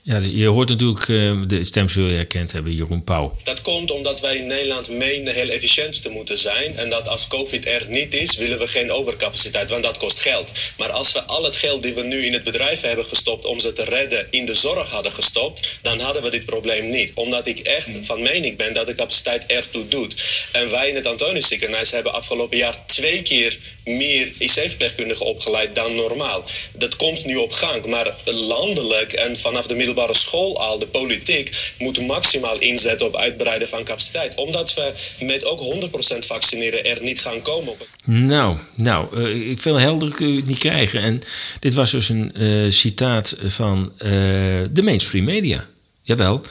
[0.08, 3.36] Ja, je hoort natuurlijk, uh, de stem zul je herkend hebben, Jeroen Pauw.
[3.44, 6.78] Dat komt omdat wij in Nederland menen heel efficiënt te moeten zijn.
[6.78, 10.52] En dat als COVID er niet is, willen we geen overcapaciteit, want dat kost geld.
[10.78, 13.60] Maar als we al het geld die we nu in het bedrijf hebben gestopt om
[13.60, 17.12] ze te redden, in de zorg hadden gestopt, dan hadden we dit probleem niet.
[17.14, 20.16] Omdat ik echt van mening ben dat de capaciteit ertoe doet.
[20.52, 23.58] En wij in het Antonius ziekenhuis hebben afgelopen jaar twee keer
[23.88, 26.44] meer IC-verpleegkundigen opgeleid dan normaal.
[26.74, 31.74] Dat komt nu op gang, maar landelijk en vanaf de middelbare school al, de politiek,
[31.78, 34.36] moet maximaal inzetten op uitbreiden van capaciteit.
[34.36, 34.94] Omdat we
[35.26, 35.76] met ook
[36.16, 37.74] 100% vaccineren er niet gaan komen.
[38.06, 41.02] Nou, nou uh, ik veel helder niet krijgen.
[41.02, 41.22] En
[41.60, 44.10] dit was dus een uh, citaat van uh,
[44.72, 45.68] de mainstream media.
[46.04, 46.42] Jawel,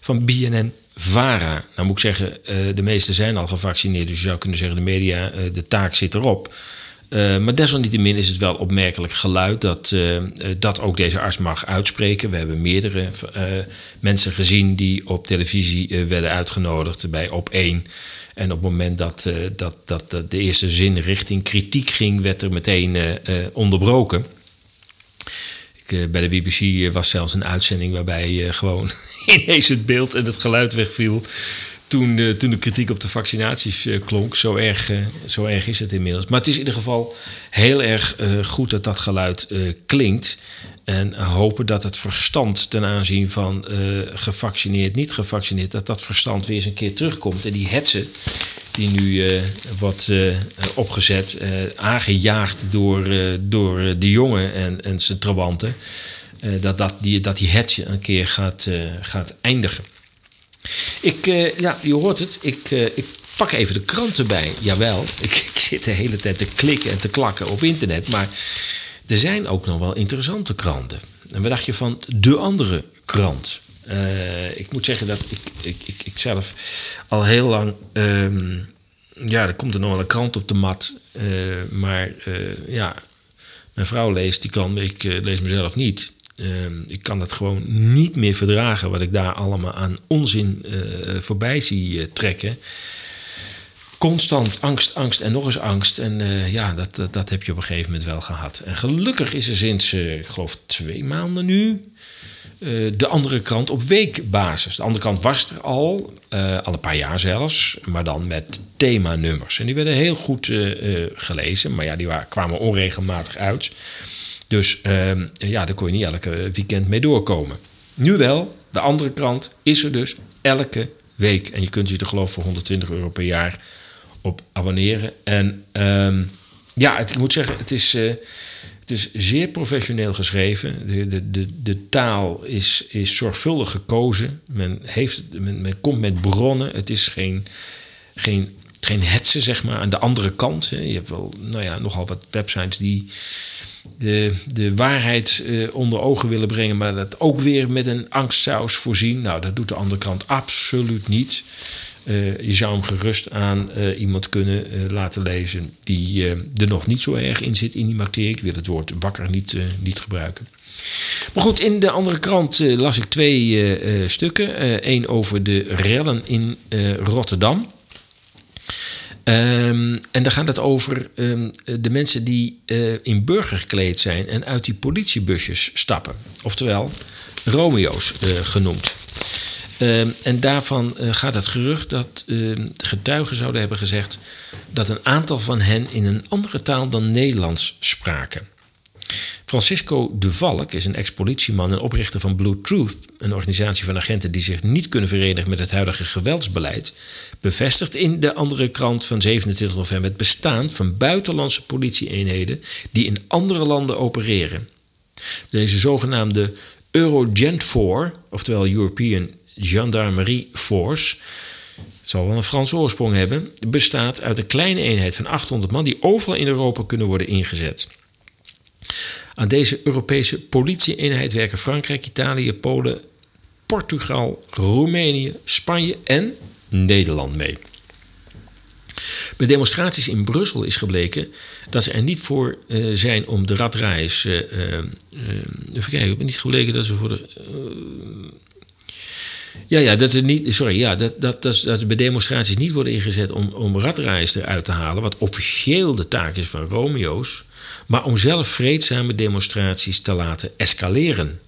[0.00, 1.64] van BNN VARA.
[1.74, 2.38] Nou moet ik zeggen,
[2.74, 4.08] de meesten zijn al gevaccineerd.
[4.08, 6.54] Dus je zou kunnen zeggen, de media, de taak zit erop.
[7.10, 10.22] Uh, maar desalniettemin is het wel opmerkelijk geluid dat, uh,
[10.58, 12.30] dat ook deze arts mag uitspreken.
[12.30, 13.08] We hebben meerdere
[14.00, 17.84] mensen gezien die op televisie werden uitgenodigd bij Op 1.
[18.34, 22.42] En op het moment dat, dat, dat, dat, de eerste zin richting kritiek ging, werd
[22.42, 22.96] er meteen
[23.52, 24.26] onderbroken.
[25.86, 28.90] Bij de BBC was zelfs een uitzending waarbij gewoon
[29.26, 31.22] ineens het beeld en het geluid wegviel
[31.88, 34.36] toen de, toen de kritiek op de vaccinaties uh, klonk.
[34.36, 36.26] Zo erg, uh, zo erg is het inmiddels.
[36.26, 37.14] Maar het is in ieder geval
[37.50, 39.48] heel erg goed dat dat geluid
[39.86, 40.38] klinkt.
[40.84, 43.64] En hopen dat het verstand ten aanzien van
[44.12, 47.46] gevaccineerd, niet gevaccineerd, dat dat verstand weer eens een keer terugkomt.
[47.46, 48.06] En die hetsen
[48.70, 49.30] die nu
[49.78, 50.10] wordt
[50.74, 51.38] opgezet,
[51.76, 53.08] aangejaagd door,
[53.40, 55.74] door de jongen en, en zijn trabanten,
[56.60, 58.70] dat, dat, die, dat die hetje een keer gaat,
[59.00, 59.84] gaat eindigen.
[61.00, 62.38] Ik, uh, ja, je hoort het.
[62.40, 63.04] Ik, uh, ik
[63.36, 64.52] pak even de krant erbij.
[64.60, 68.08] Jawel, ik, ik zit de hele tijd te klikken en te klakken op internet.
[68.08, 68.28] Maar
[69.06, 71.00] er zijn ook nog wel interessante kranten.
[71.32, 73.60] En wat dacht je van de andere krant?
[73.88, 76.54] Uh, ik moet zeggen dat ik, ik, ik, ik zelf
[77.08, 77.74] al heel lang.
[77.92, 78.68] Um,
[79.26, 80.92] ja, er komt er nog wel een krant op de mat.
[81.70, 82.12] maar
[82.66, 82.94] ja,
[83.74, 86.12] mijn vrouw leest die kan, ik lees mezelf niet.
[86.38, 91.20] Ehm, ik kan dat gewoon niet meer verdragen wat ik daar allemaal aan onzin uh,
[91.20, 92.58] voorbij zie uh, trekken.
[93.98, 95.98] Constant angst, angst en nog eens angst.
[95.98, 98.62] En uh, ja, dat, dat, heb je op een gegeven moment wel gehad.
[98.64, 101.82] En gelukkig is er sinds, ik geloof, twee maanden nu.
[102.96, 104.76] de andere krant op weekbasis.
[104.76, 106.12] De andere kant was er al,
[106.64, 109.58] al een paar jaar zelfs, maar dan met themanummers.
[109.58, 110.52] En die werden heel goed
[111.14, 113.70] gelezen, maar ja, die waren, kwamen onregelmatig uit.
[114.48, 117.56] Dus uh, ja, daar kon je niet elke weekend mee doorkomen.
[117.94, 121.48] Nu wel, de andere krant is er dus elke week.
[121.48, 123.60] En je kunt je er geloof voor 120 euro per jaar
[124.20, 125.12] op abonneren.
[125.24, 126.30] En um,
[126.74, 128.14] ja, ik moet zeggen, het is, uh,
[128.80, 130.86] het is zeer professioneel geschreven.
[130.86, 134.40] De, de, de, de taal is, is zorgvuldig gekozen.
[134.46, 136.74] Men, heeft, men, men komt met bronnen.
[136.74, 137.46] Het is geen,
[138.14, 140.66] geen geen hetsen, zeg maar, aan de andere kant.
[140.66, 143.10] Je hebt wel, nou ja, nogal wat websites die
[143.98, 148.74] de, de waarheid uh, onder ogen willen brengen, maar dat ook weer met een angstsaus
[148.74, 149.22] voorzien.
[149.22, 151.42] Nou, dat doet de andere kant absoluut niet.
[152.04, 157.02] Uh, je zou hem gerust aan uh, iemand kunnen laten lezen die er nog niet
[157.02, 158.30] zo erg in zit in die materie.
[158.30, 160.48] Ik wil het woord wakker niet, niet gebruiken.
[161.32, 164.88] Maar goed, in de andere krant las ik twee stukken.
[164.88, 166.56] Eén over de rellen in
[167.00, 167.72] Rotterdam.
[169.28, 171.50] Um, en dan gaat het over um,
[171.80, 176.14] de mensen die uh, in burger gekleed zijn en uit die politiebusjes stappen.
[176.42, 176.90] Oftewel,
[177.44, 178.94] Romeo's uh, genoemd.
[179.80, 182.24] Um, en daarvan uh, gaat het gerucht dat
[182.76, 184.18] getuigen zouden hebben gezegd
[184.70, 188.46] dat een aantal van hen in een andere taal dan Nederlands spraken.
[189.44, 194.32] Francisco de Valk is een ex-politieman en oprichter van Blue Truth, een organisatie van agenten
[194.32, 196.92] die zich niet kunnen verenigen met het huidige geweldsbeleid,
[197.40, 203.16] bevestigt in de andere krant van 27 november het bestaan van buitenlandse politieeenheden die in
[203.26, 204.68] andere landen opereren.
[205.50, 206.52] Deze zogenaamde
[206.90, 211.16] Eurogent 4, oftewel European Gendarmerie Force,
[211.76, 215.84] het zal wel een Franse oorsprong hebben, bestaat uit een kleine eenheid van 800 man
[215.84, 217.88] die overal in Europa kunnen worden ingezet.
[219.34, 223.00] Aan deze Europese politie-eenheid werken Frankrijk, Italië, Polen,
[223.66, 226.34] Portugal, Roemenië, Spanje en
[226.68, 227.56] Nederland mee.
[229.36, 231.28] Bij demonstraties in Brussel is gebleken
[231.70, 234.24] dat ze er niet voor uh, zijn om de radreis.
[234.24, 234.78] Uh, uh,
[235.74, 237.28] even kijken, ik ben niet gebleken dat ze voor de.
[239.66, 242.92] ja, ja, dat, is niet, sorry, ja, dat, dat, dat, dat bij demonstraties niet worden
[242.92, 247.44] ingezet om, om eruit te halen, wat officieel de taak is van Romeo's
[247.88, 251.40] maar om zelf vreedzame demonstraties te laten escaleren.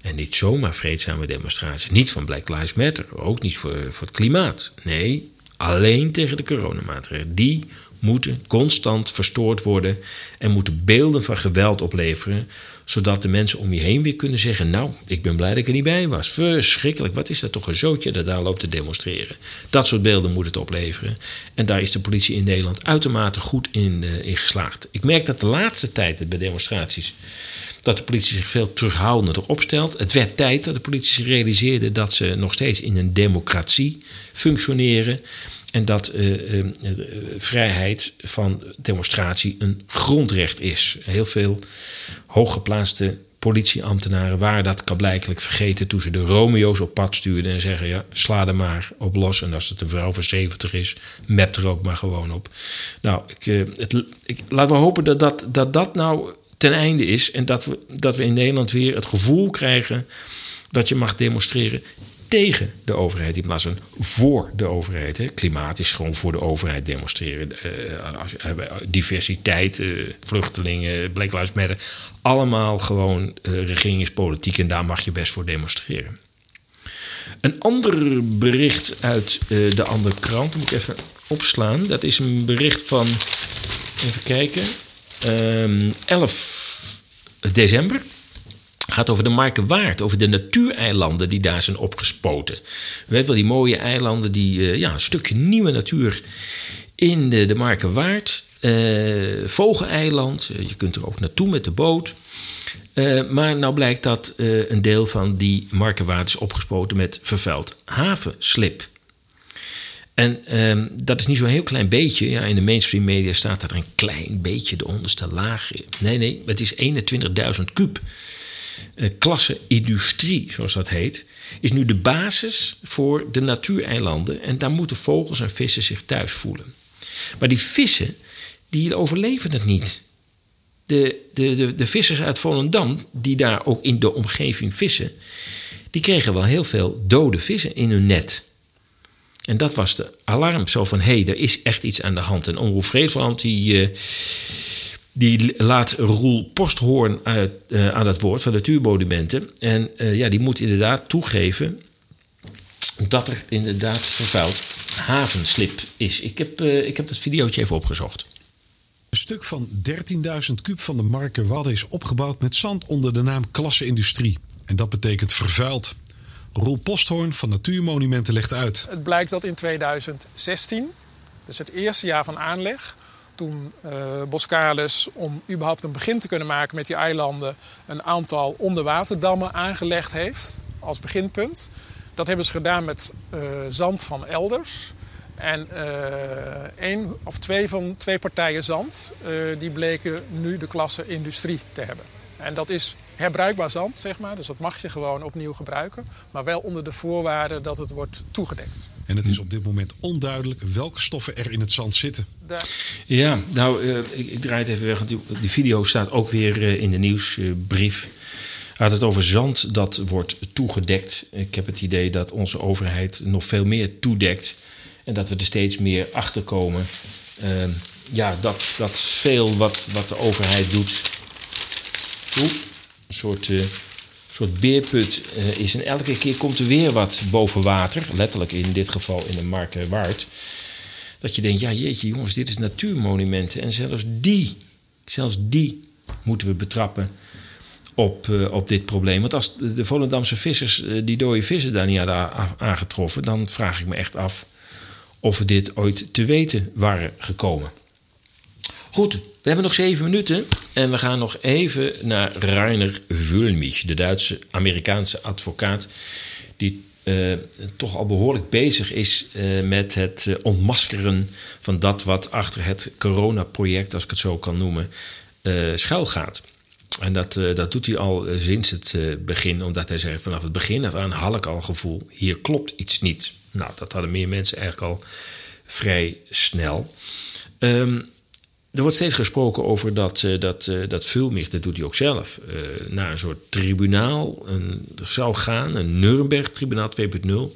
[0.00, 1.90] En niet zomaar vreedzame demonstraties.
[1.90, 3.18] Niet van Black Lives Matter.
[3.18, 4.72] Ook niet voor, voor het klimaat.
[4.82, 7.34] Nee, alleen tegen de coronamaatregelen.
[7.34, 7.64] Die
[7.98, 9.98] moeten constant verstoord worden
[10.38, 12.48] en moeten beelden van geweld opleveren,
[12.84, 15.66] zodat de mensen om je heen weer kunnen zeggen: Nou, ik ben blij dat ik
[15.66, 16.28] er niet bij was.
[16.28, 19.36] Verschrikkelijk, wat is dat toch een zootje dat daar loopt te demonstreren?
[19.70, 21.18] Dat soort beelden moet het opleveren.
[21.54, 24.88] En daar is de politie in Nederland uitermate goed in, uh, in geslaagd.
[24.90, 27.14] Ik merk dat de laatste tijd bij demonstraties
[27.82, 29.98] dat de politie zich veel terughoudender opstelt.
[29.98, 33.98] Het werd tijd dat de politie zich realiseerde dat ze nog steeds in een democratie
[34.32, 35.20] functioneren.
[35.78, 36.64] En dat uh, uh,
[37.36, 40.98] vrijheid van demonstratie een grondrecht is.
[41.00, 41.58] Heel veel
[42.26, 47.86] hooggeplaatste politieambtenaren waren dat kablijkelijk vergeten toen ze de Romeo's op pad stuurden en zeggen:
[47.86, 49.42] ja, sla er maar op los.
[49.42, 52.48] En als het een vrouw van 70 is, map er ook maar gewoon op.
[53.00, 53.44] Nou, ik,
[53.76, 57.64] het, ik, laten we hopen dat dat, dat dat nou ten einde is en dat
[57.64, 60.06] we, dat we in Nederland weer het gevoel krijgen
[60.70, 61.82] dat je mag demonstreren
[62.28, 65.18] tegen de overheid in plaats van voor de overheid.
[65.18, 65.26] Hè.
[65.26, 67.52] Klimaat is gewoon voor de overheid demonstreren.
[67.64, 71.76] Uh, uh, diversiteit, uh, vluchtelingen, Black Lives Matter.
[72.22, 76.18] Allemaal gewoon regeringspolitiek en daar mag je best voor demonstreren.
[77.40, 81.86] Een ander bericht uit de andere krant, moet ik even opslaan.
[81.86, 83.06] Dat is een bericht van,
[84.06, 84.64] even kijken,
[86.06, 87.00] 11
[87.52, 88.02] december
[88.92, 92.54] gaat over de Markenwaard, over de natuureilanden die daar zijn opgespoten.
[92.54, 92.60] We
[93.06, 96.22] weten wel, die mooie eilanden, die, uh, ja, een stukje nieuwe natuur
[96.94, 98.44] in de, de Markenwaard.
[98.60, 102.14] Uh, Vogeleiland, uh, je kunt er ook naartoe met de boot.
[103.30, 108.88] maar nou blijkt dat een deel van die Markenwaard is opgespoten met vervuild havenslip.
[110.18, 112.30] En ehm, dat is niet zo'n heel klein beetje.
[112.30, 115.70] Ja, in de mainstream media staat dat er een klein beetje de onderste laag.
[115.98, 116.74] Nee, nee, het is
[117.58, 118.00] 21.000 kub
[118.94, 121.24] uh, klasse industrie, zoals dat heet,
[121.60, 124.42] is nu de basis voor de natuureilanden.
[124.42, 126.74] En daar moeten vogels en vissen zich thuis voelen.
[127.38, 128.16] Maar die vissen,
[128.68, 130.02] die overleven het niet.
[130.86, 135.12] De, de, de, de vissers uit Volendam, die daar ook in de omgeving vissen,
[135.90, 138.46] die kregen wel heel veel dode vissen in hun net.
[139.44, 140.68] En dat was de alarm.
[140.68, 142.46] Zo van, hé, hey, er is echt iets aan de hand.
[142.46, 143.88] En Omroep Vredeland, die, uh,
[145.18, 149.50] die laat Roel Posthoorn uit, uh, aan het woord van Natuurmonumenten.
[149.58, 151.82] En uh, ja, die moet inderdaad toegeven
[153.08, 154.62] dat er inderdaad vervuild
[154.96, 156.20] havenslip is.
[156.20, 158.26] Ik heb, uh, ik heb dat videootje even opgezocht.
[159.08, 163.22] Een stuk van 13.000 kub van de Marken Wadden is opgebouwd met zand onder de
[163.22, 164.38] naam Klasse Industrie.
[164.64, 165.96] En dat betekent vervuild.
[166.52, 168.86] Roel Posthoorn van Natuurmonumenten legt uit.
[168.90, 170.90] Het blijkt dat in 2016,
[171.44, 172.96] dus het eerste jaar van aanleg,
[173.38, 179.54] toen uh, om überhaupt een begin te kunnen maken met die eilanden, een aantal onderwaterdammen
[179.54, 181.70] aangelegd heeft als beginpunt.
[182.14, 184.92] Dat hebben ze gedaan met uh, zand van elders.
[185.34, 185.80] En uh,
[186.78, 189.10] één of twee van twee partijen zand,
[189.58, 192.04] die bleken nu de klasse industrie te hebben.
[192.36, 194.36] En dat is herbruikbaar zand, zeg maar.
[194.36, 196.08] Dus dat mag je gewoon opnieuw gebruiken.
[196.30, 198.88] Maar wel onder de voorwaarde dat het wordt toegedekt.
[199.08, 202.26] En het is op dit moment onduidelijk welke stoffen er in het zand zitten.
[203.06, 205.06] Ja, nou, uh, ik, ik, draai het even weg.
[205.06, 208.08] Die, die video staat ook weer uh, in de nieuwsbrief.
[208.74, 211.26] Gaat het over zand dat wordt toegedekt.
[211.32, 214.54] Ik heb het idee dat onze overheid nog veel meer toedekt.
[215.04, 216.86] En dat we er steeds meer achter komen.
[217.42, 217.64] Uh,
[218.10, 221.02] ja, dat, dat veel wat, wat de overheid doet.
[222.40, 222.50] Oeh,
[223.06, 223.64] een soort, uh,
[224.38, 225.74] soort beerput uh, is.
[225.74, 228.06] En elke keer komt er weer wat boven water.
[228.14, 230.26] Letterlijk in dit geval in een markenwaard.
[231.18, 233.62] Dat je denkt, ja jeetje jongens, dit is natuurmonumenten.
[233.62, 234.56] En zelfs die,
[235.04, 235.80] zelfs die
[236.22, 237.10] moeten we betrappen
[237.94, 239.20] op, uh, op dit probleem.
[239.20, 243.22] Want als de Volendamse vissers die dode vissen daar niet hadden aangetroffen...
[243.22, 244.46] dan vraag ik me echt af
[245.20, 247.70] of we dit ooit te weten waren gekomen.
[248.90, 250.46] Goed, we hebben nog zeven minuten
[250.78, 255.88] en we gaan nog even naar Rainer Wulmich, de Duitse-Amerikaanse advocaat,
[256.56, 257.32] die uh,
[257.76, 262.92] toch al behoorlijk bezig is uh, met het uh, ontmaskeren van dat wat achter het
[262.98, 264.90] coronaproject, als ik het zo kan noemen,
[265.74, 266.42] schuil gaat.
[267.00, 270.84] En dat, dat doet hij al sinds het begin, omdat hij zegt vanaf het begin
[270.84, 273.32] af aan had ik al gevoel, hier klopt iets niet.
[273.50, 275.04] Nou, dat hadden meer mensen eigenlijk al
[275.64, 276.94] vrij snel.
[277.58, 278.08] Um,
[278.78, 281.94] er wordt steeds gesproken over dat, uh, dat, uh, dat Vulmich, dat doet hij ook
[281.94, 282.54] zelf, uh,
[282.88, 287.20] naar een soort tribunaal een, zou gaan, een Nuremberg-tribunaal 2.0.
[287.20, 287.50] Nou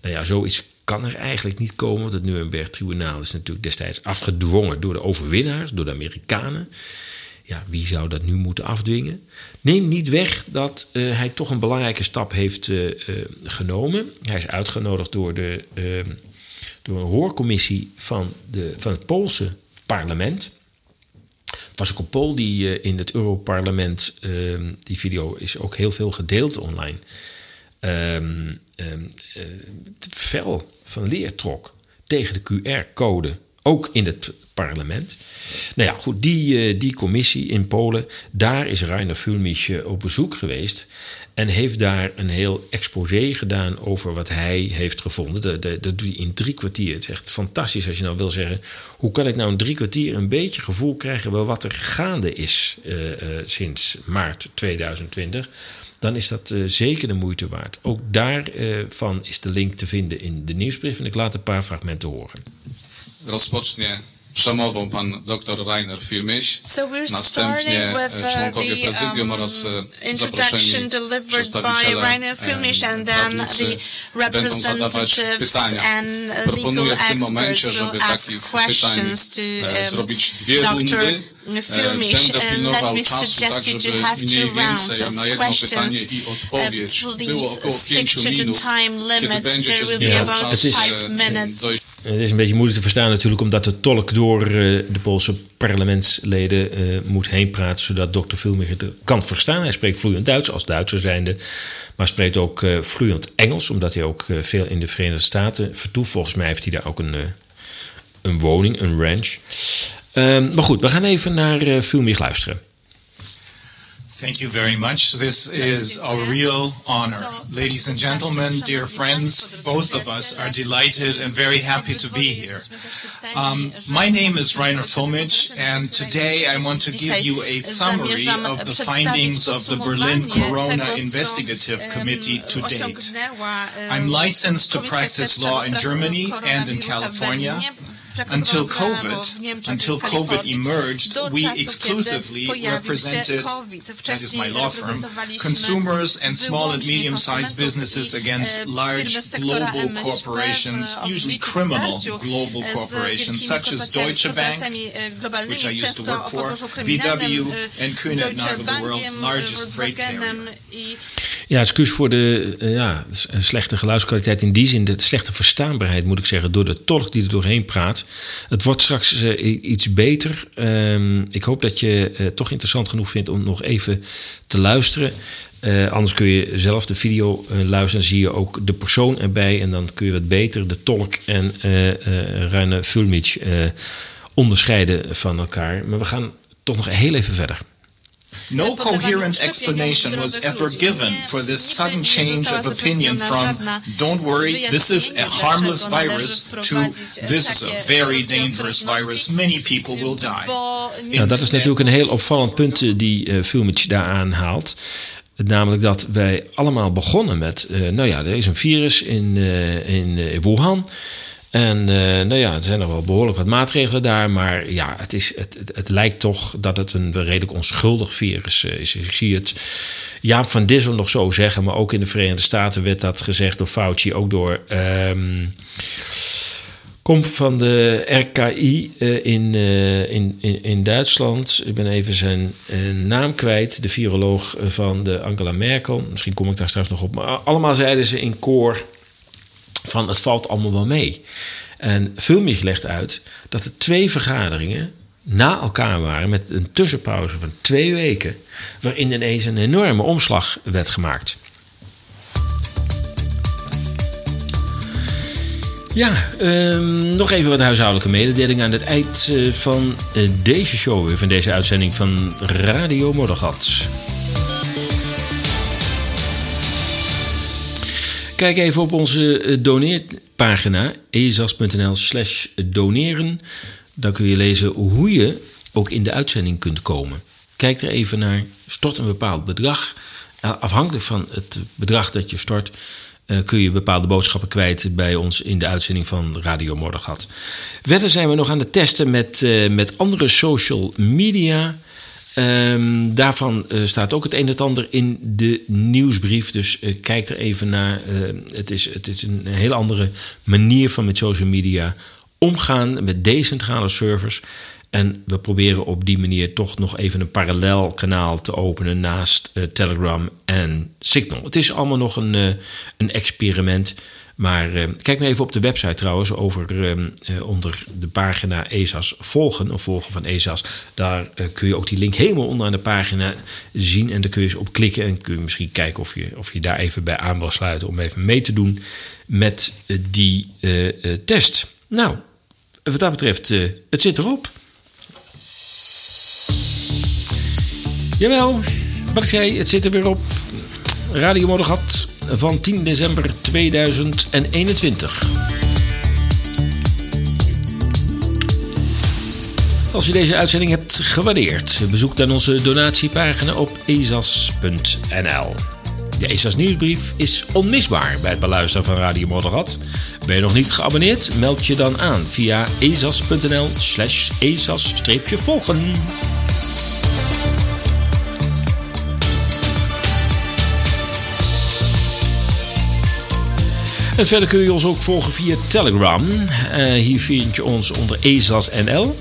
[0.00, 4.92] ja, zoiets kan er eigenlijk niet komen, want het Nuremberg-tribunaal is natuurlijk destijds afgedwongen door
[4.92, 6.68] de overwinnaars, door de Amerikanen.
[7.42, 9.20] Ja, wie zou dat nu moeten afdwingen?
[9.60, 12.70] Neem niet weg dat eh, hij toch een belangrijke stap heeft
[13.44, 14.12] genomen.
[14.22, 15.64] Hij is uitgenodigd door, de,
[16.82, 19.52] door een hoorcommissie van, de, van het Poolse
[19.86, 20.52] parlement.
[21.74, 26.98] Een Pool die in het Europarlement, ehm, die video is ook heel veel gedeeld online,
[27.80, 29.10] um, um,
[30.84, 31.74] van leer trok
[32.04, 35.16] tegen de QR-code, ook in het parlement.
[35.74, 40.34] Nou ja, goed, die, uh, die commissie in Polen, daar is Rainer Fulmich op bezoek
[40.34, 40.86] geweest
[41.34, 45.60] en heeft daar een heel exposé gedaan over wat hij heeft gevonden.
[45.60, 46.94] Dat, doet hij in drie kwartier.
[46.94, 48.60] Het is echt fantastisch als je nou wil zeggen,
[48.96, 52.32] hoe kan ik nou in drie kwartier een beetje gevoel krijgen wel wat er gaande
[52.32, 52.96] is uh,
[53.44, 55.48] sinds maart 2020
[55.98, 57.78] dan is dat zeker de moeite waard.
[57.82, 61.62] Ook daarvan is de link te vinden in de nieuwsbrief en ik laat een paar
[61.62, 62.42] fragmenten horen.
[63.26, 63.96] Rozpocznie
[64.34, 69.66] przemową pan dr Rainer Filmyś, so następnie with, członkowie prezydium um, oraz
[70.12, 70.88] zaproszeni
[71.28, 72.36] przedstawiciele the
[74.30, 75.82] będą zadawać pytania.
[76.44, 81.33] Proponuję w tym momencie, żeby takich pytań to, zrobić dwie rundy.
[81.62, 87.74] Filmish, Będę pilnował czasu, tak żeby mniej więcej na jedno pytanie i odpowiedź było około
[87.88, 88.62] pięciu minut.
[89.20, 90.66] Kiedy będzie się zbliżał czas
[91.60, 94.52] dojść Het is een beetje moeilijk te verstaan natuurlijk, omdat de tolk door uh,
[94.88, 99.62] de Poolse parlementsleden uh, moet heen praten, zodat dokter Vilmich het kan verstaan.
[99.62, 101.36] Hij spreekt vloeiend Duits als Duitser zijnde,
[101.96, 106.10] maar spreekt ook uh, vloeiend Engels, omdat hij ook veel in de Verenigde Staten vertoeft.
[106.10, 107.16] Volgens mij heeft hij daar ook een,
[108.22, 109.36] een woning, een ranch.
[110.14, 112.60] Um, maar goed, we gaan even naar uh, Filmich luisteren.
[114.16, 115.18] Thank you very much.
[115.18, 117.18] This is a real honor.
[117.50, 122.32] Ladies and gentlemen, dear friends, both of us are delighted and very happy to be
[122.32, 122.60] here.
[123.34, 128.26] Um, my name is Rainer Filmich, and today I want to give you a summary
[128.46, 133.12] of the findings of the Berlin Corona Investigative Committee to date.
[133.90, 137.60] I'm licensed to practice law in Germany and in California.
[138.30, 145.02] Until COVID, until COVID emerged, we exclusively represented, that is my law firm,
[145.40, 153.72] consumers and small and medium-sized businesses against large global corporations, usually criminal global corporations, such
[153.72, 154.62] as Deutsche Bank,
[155.48, 156.50] which I used to work for,
[156.84, 157.50] VW,
[157.80, 160.36] and Kuehne Nagel, the world's largest freight carrier.
[161.48, 163.06] Ja, excuus voor de uh, ja,
[163.38, 164.42] slechte geluidskwaliteit.
[164.42, 167.64] In die zin de slechte verstaanbaarheid, moet ik zeggen, door de tolk die er doorheen
[167.64, 168.03] praat.
[168.48, 170.44] Het wordt straks uh, iets beter.
[170.58, 174.04] Um, ik hoop dat je het uh, toch interessant genoeg vindt om nog even
[174.46, 175.12] te luisteren.
[175.90, 178.06] anders kun je zelf de video luisteren.
[178.06, 179.60] zie je ook de persoon erbij.
[179.60, 181.54] En dan kun je wat beter de tolk en
[182.50, 183.38] Ruine Fulmich
[184.34, 185.84] onderscheiden van elkaar.
[185.86, 186.32] Maar we gaan
[186.62, 187.58] toch nog heel even verder.
[188.50, 193.56] No coherent explanation was ever given for this sudden change of opinion from,
[193.96, 196.74] don't worry, this is a harmless virus, to,
[197.26, 200.50] this is a very dangerous virus, many people will die.
[201.10, 204.74] Ja, dat is natuurlijk een heel opvallend punt die uh, daar aanhaalt.
[205.36, 209.88] Namelijk dat wij allemaal begonnen met, uh, nou ja, er is een virus in, uh,
[209.88, 210.88] in Wuhan.
[211.54, 214.30] En uh, nou ja, er zijn nog wel behoorlijk wat maatregelen daar.
[214.30, 218.78] Maar ja, het, is, het, het, lijkt toch dat het een redelijk onschuldig virus uh,
[218.78, 218.94] is.
[218.94, 219.54] Ik zie het
[220.20, 221.64] Jaap van Dissel nog zo zeggen.
[221.64, 224.14] Maar ook in de Verenigde Staten werd dat gezegd door Fauci.
[224.14, 224.60] Ook door...
[225.08, 225.54] Um,
[227.02, 231.62] Komt van de RKI uh, in, in, in, in Duitsland.
[231.64, 232.54] Ik ben even zijn
[233.06, 233.82] naam kwijt.
[233.82, 236.06] De viroloog van de Angela Merkel.
[236.10, 237.14] Misschien kom ik daar straks nog op.
[237.14, 238.84] Maar allemaal zeiden ze in koor
[239.86, 241.24] van het valt allemaal wel mee.
[241.78, 247.52] En Vulmich legt uit dat er twee vergaderingen na elkaar waren met een tussenpauze van
[247.60, 248.36] twee weken,
[248.80, 251.38] waarin ineens een enorme omslag werd gemaakt.
[255.94, 256.12] Ja,
[256.42, 261.28] um, nog even wat huishoudelijke mededelingen aan het eind uh, van uh, deze show, van
[261.28, 263.88] deze uitzending van Radio Moddergat.
[268.36, 273.40] Kijk even op onze doneerpagina ezas.nl slash doneren.
[273.94, 277.22] Dan kun je lezen hoe je ook in de uitzending kunt komen.
[277.56, 279.94] Kijk er even naar, stort een bepaald bedrag.
[280.40, 282.70] Afhankelijk van het bedrag dat je stort,
[283.44, 287.26] kun je bepaalde boodschappen kwijt bij ons in de uitzending van Radio Mordegat.
[287.82, 291.78] Verder zijn we nog aan het testen met, met andere social media.
[292.38, 296.50] Um, daarvan uh, staat ook het een en ander in de nieuwsbrief.
[296.50, 298.00] Dus uh, kijk er even naar.
[298.08, 300.10] Uh, het, is, het is een hele andere
[300.44, 301.94] manier van met social media
[302.38, 304.40] omgaan met decentrale servers.
[304.90, 309.52] En we proberen op die manier toch nog even een parallel kanaal te openen naast
[309.72, 311.44] Telegram en Signal.
[311.44, 312.34] Het is allemaal nog een,
[312.96, 313.94] een experiment.
[314.34, 316.66] Maar uh, kijk nou even op de website trouwens over
[317.44, 320.64] onder de pagina ESA's volgen of volgen van ESA's.
[320.94, 323.34] Daar kun je ook die link helemaal onderaan de pagina
[323.72, 326.28] zien en daar kun je eens op klikken en kun je misschien kijken of je,
[326.36, 328.82] of je daar even bij aan wil sluiten om even mee te doen
[329.26, 329.72] met
[330.10, 330.48] die
[331.24, 331.66] test.
[331.86, 332.16] Nou,
[332.82, 333.48] wat dat betreft,
[333.90, 334.50] het zit erop.
[338.18, 338.60] Jawel,
[339.14, 340.18] wat ik zei, het zit er weer op.
[341.12, 345.22] Radio Moddergat van 10 december 2021.
[349.92, 355.54] Als je deze uitzending hebt gewaardeerd, bezoek dan onze donatiepagina op ezas.nl.
[356.18, 359.78] De ESA's nieuwsbrief is onmisbaar bij het beluisteren van Radio Moddergat.
[360.26, 361.38] Ben je nog niet geabonneerd?
[361.38, 365.92] Meld je dan aan via ezas.nl slash ezas-volgen.
[374.16, 376.30] En verder kun je ons ook volgen via Telegram.
[376.30, 379.18] Uh, hier vind je ons onder ESASNL.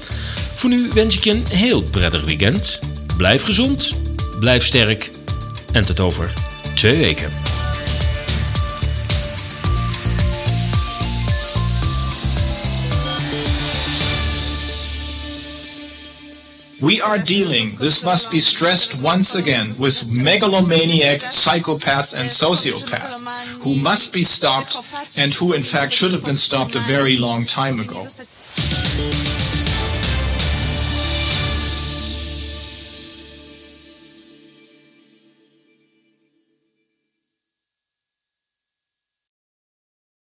[0.56, 2.80] Voor nu wens ik je een heel prettig weekend.
[3.18, 4.00] Blijf gezond,
[4.40, 5.12] blijf sterk
[5.72, 6.34] en tot over
[6.76, 7.53] twee weken.
[16.84, 23.24] We are dealing, this must be stressed once again, with megalomaniac psychopaths and sociopaths
[23.62, 24.76] who must be stopped
[25.18, 28.04] and who in fact should have been stopped a very long time ago.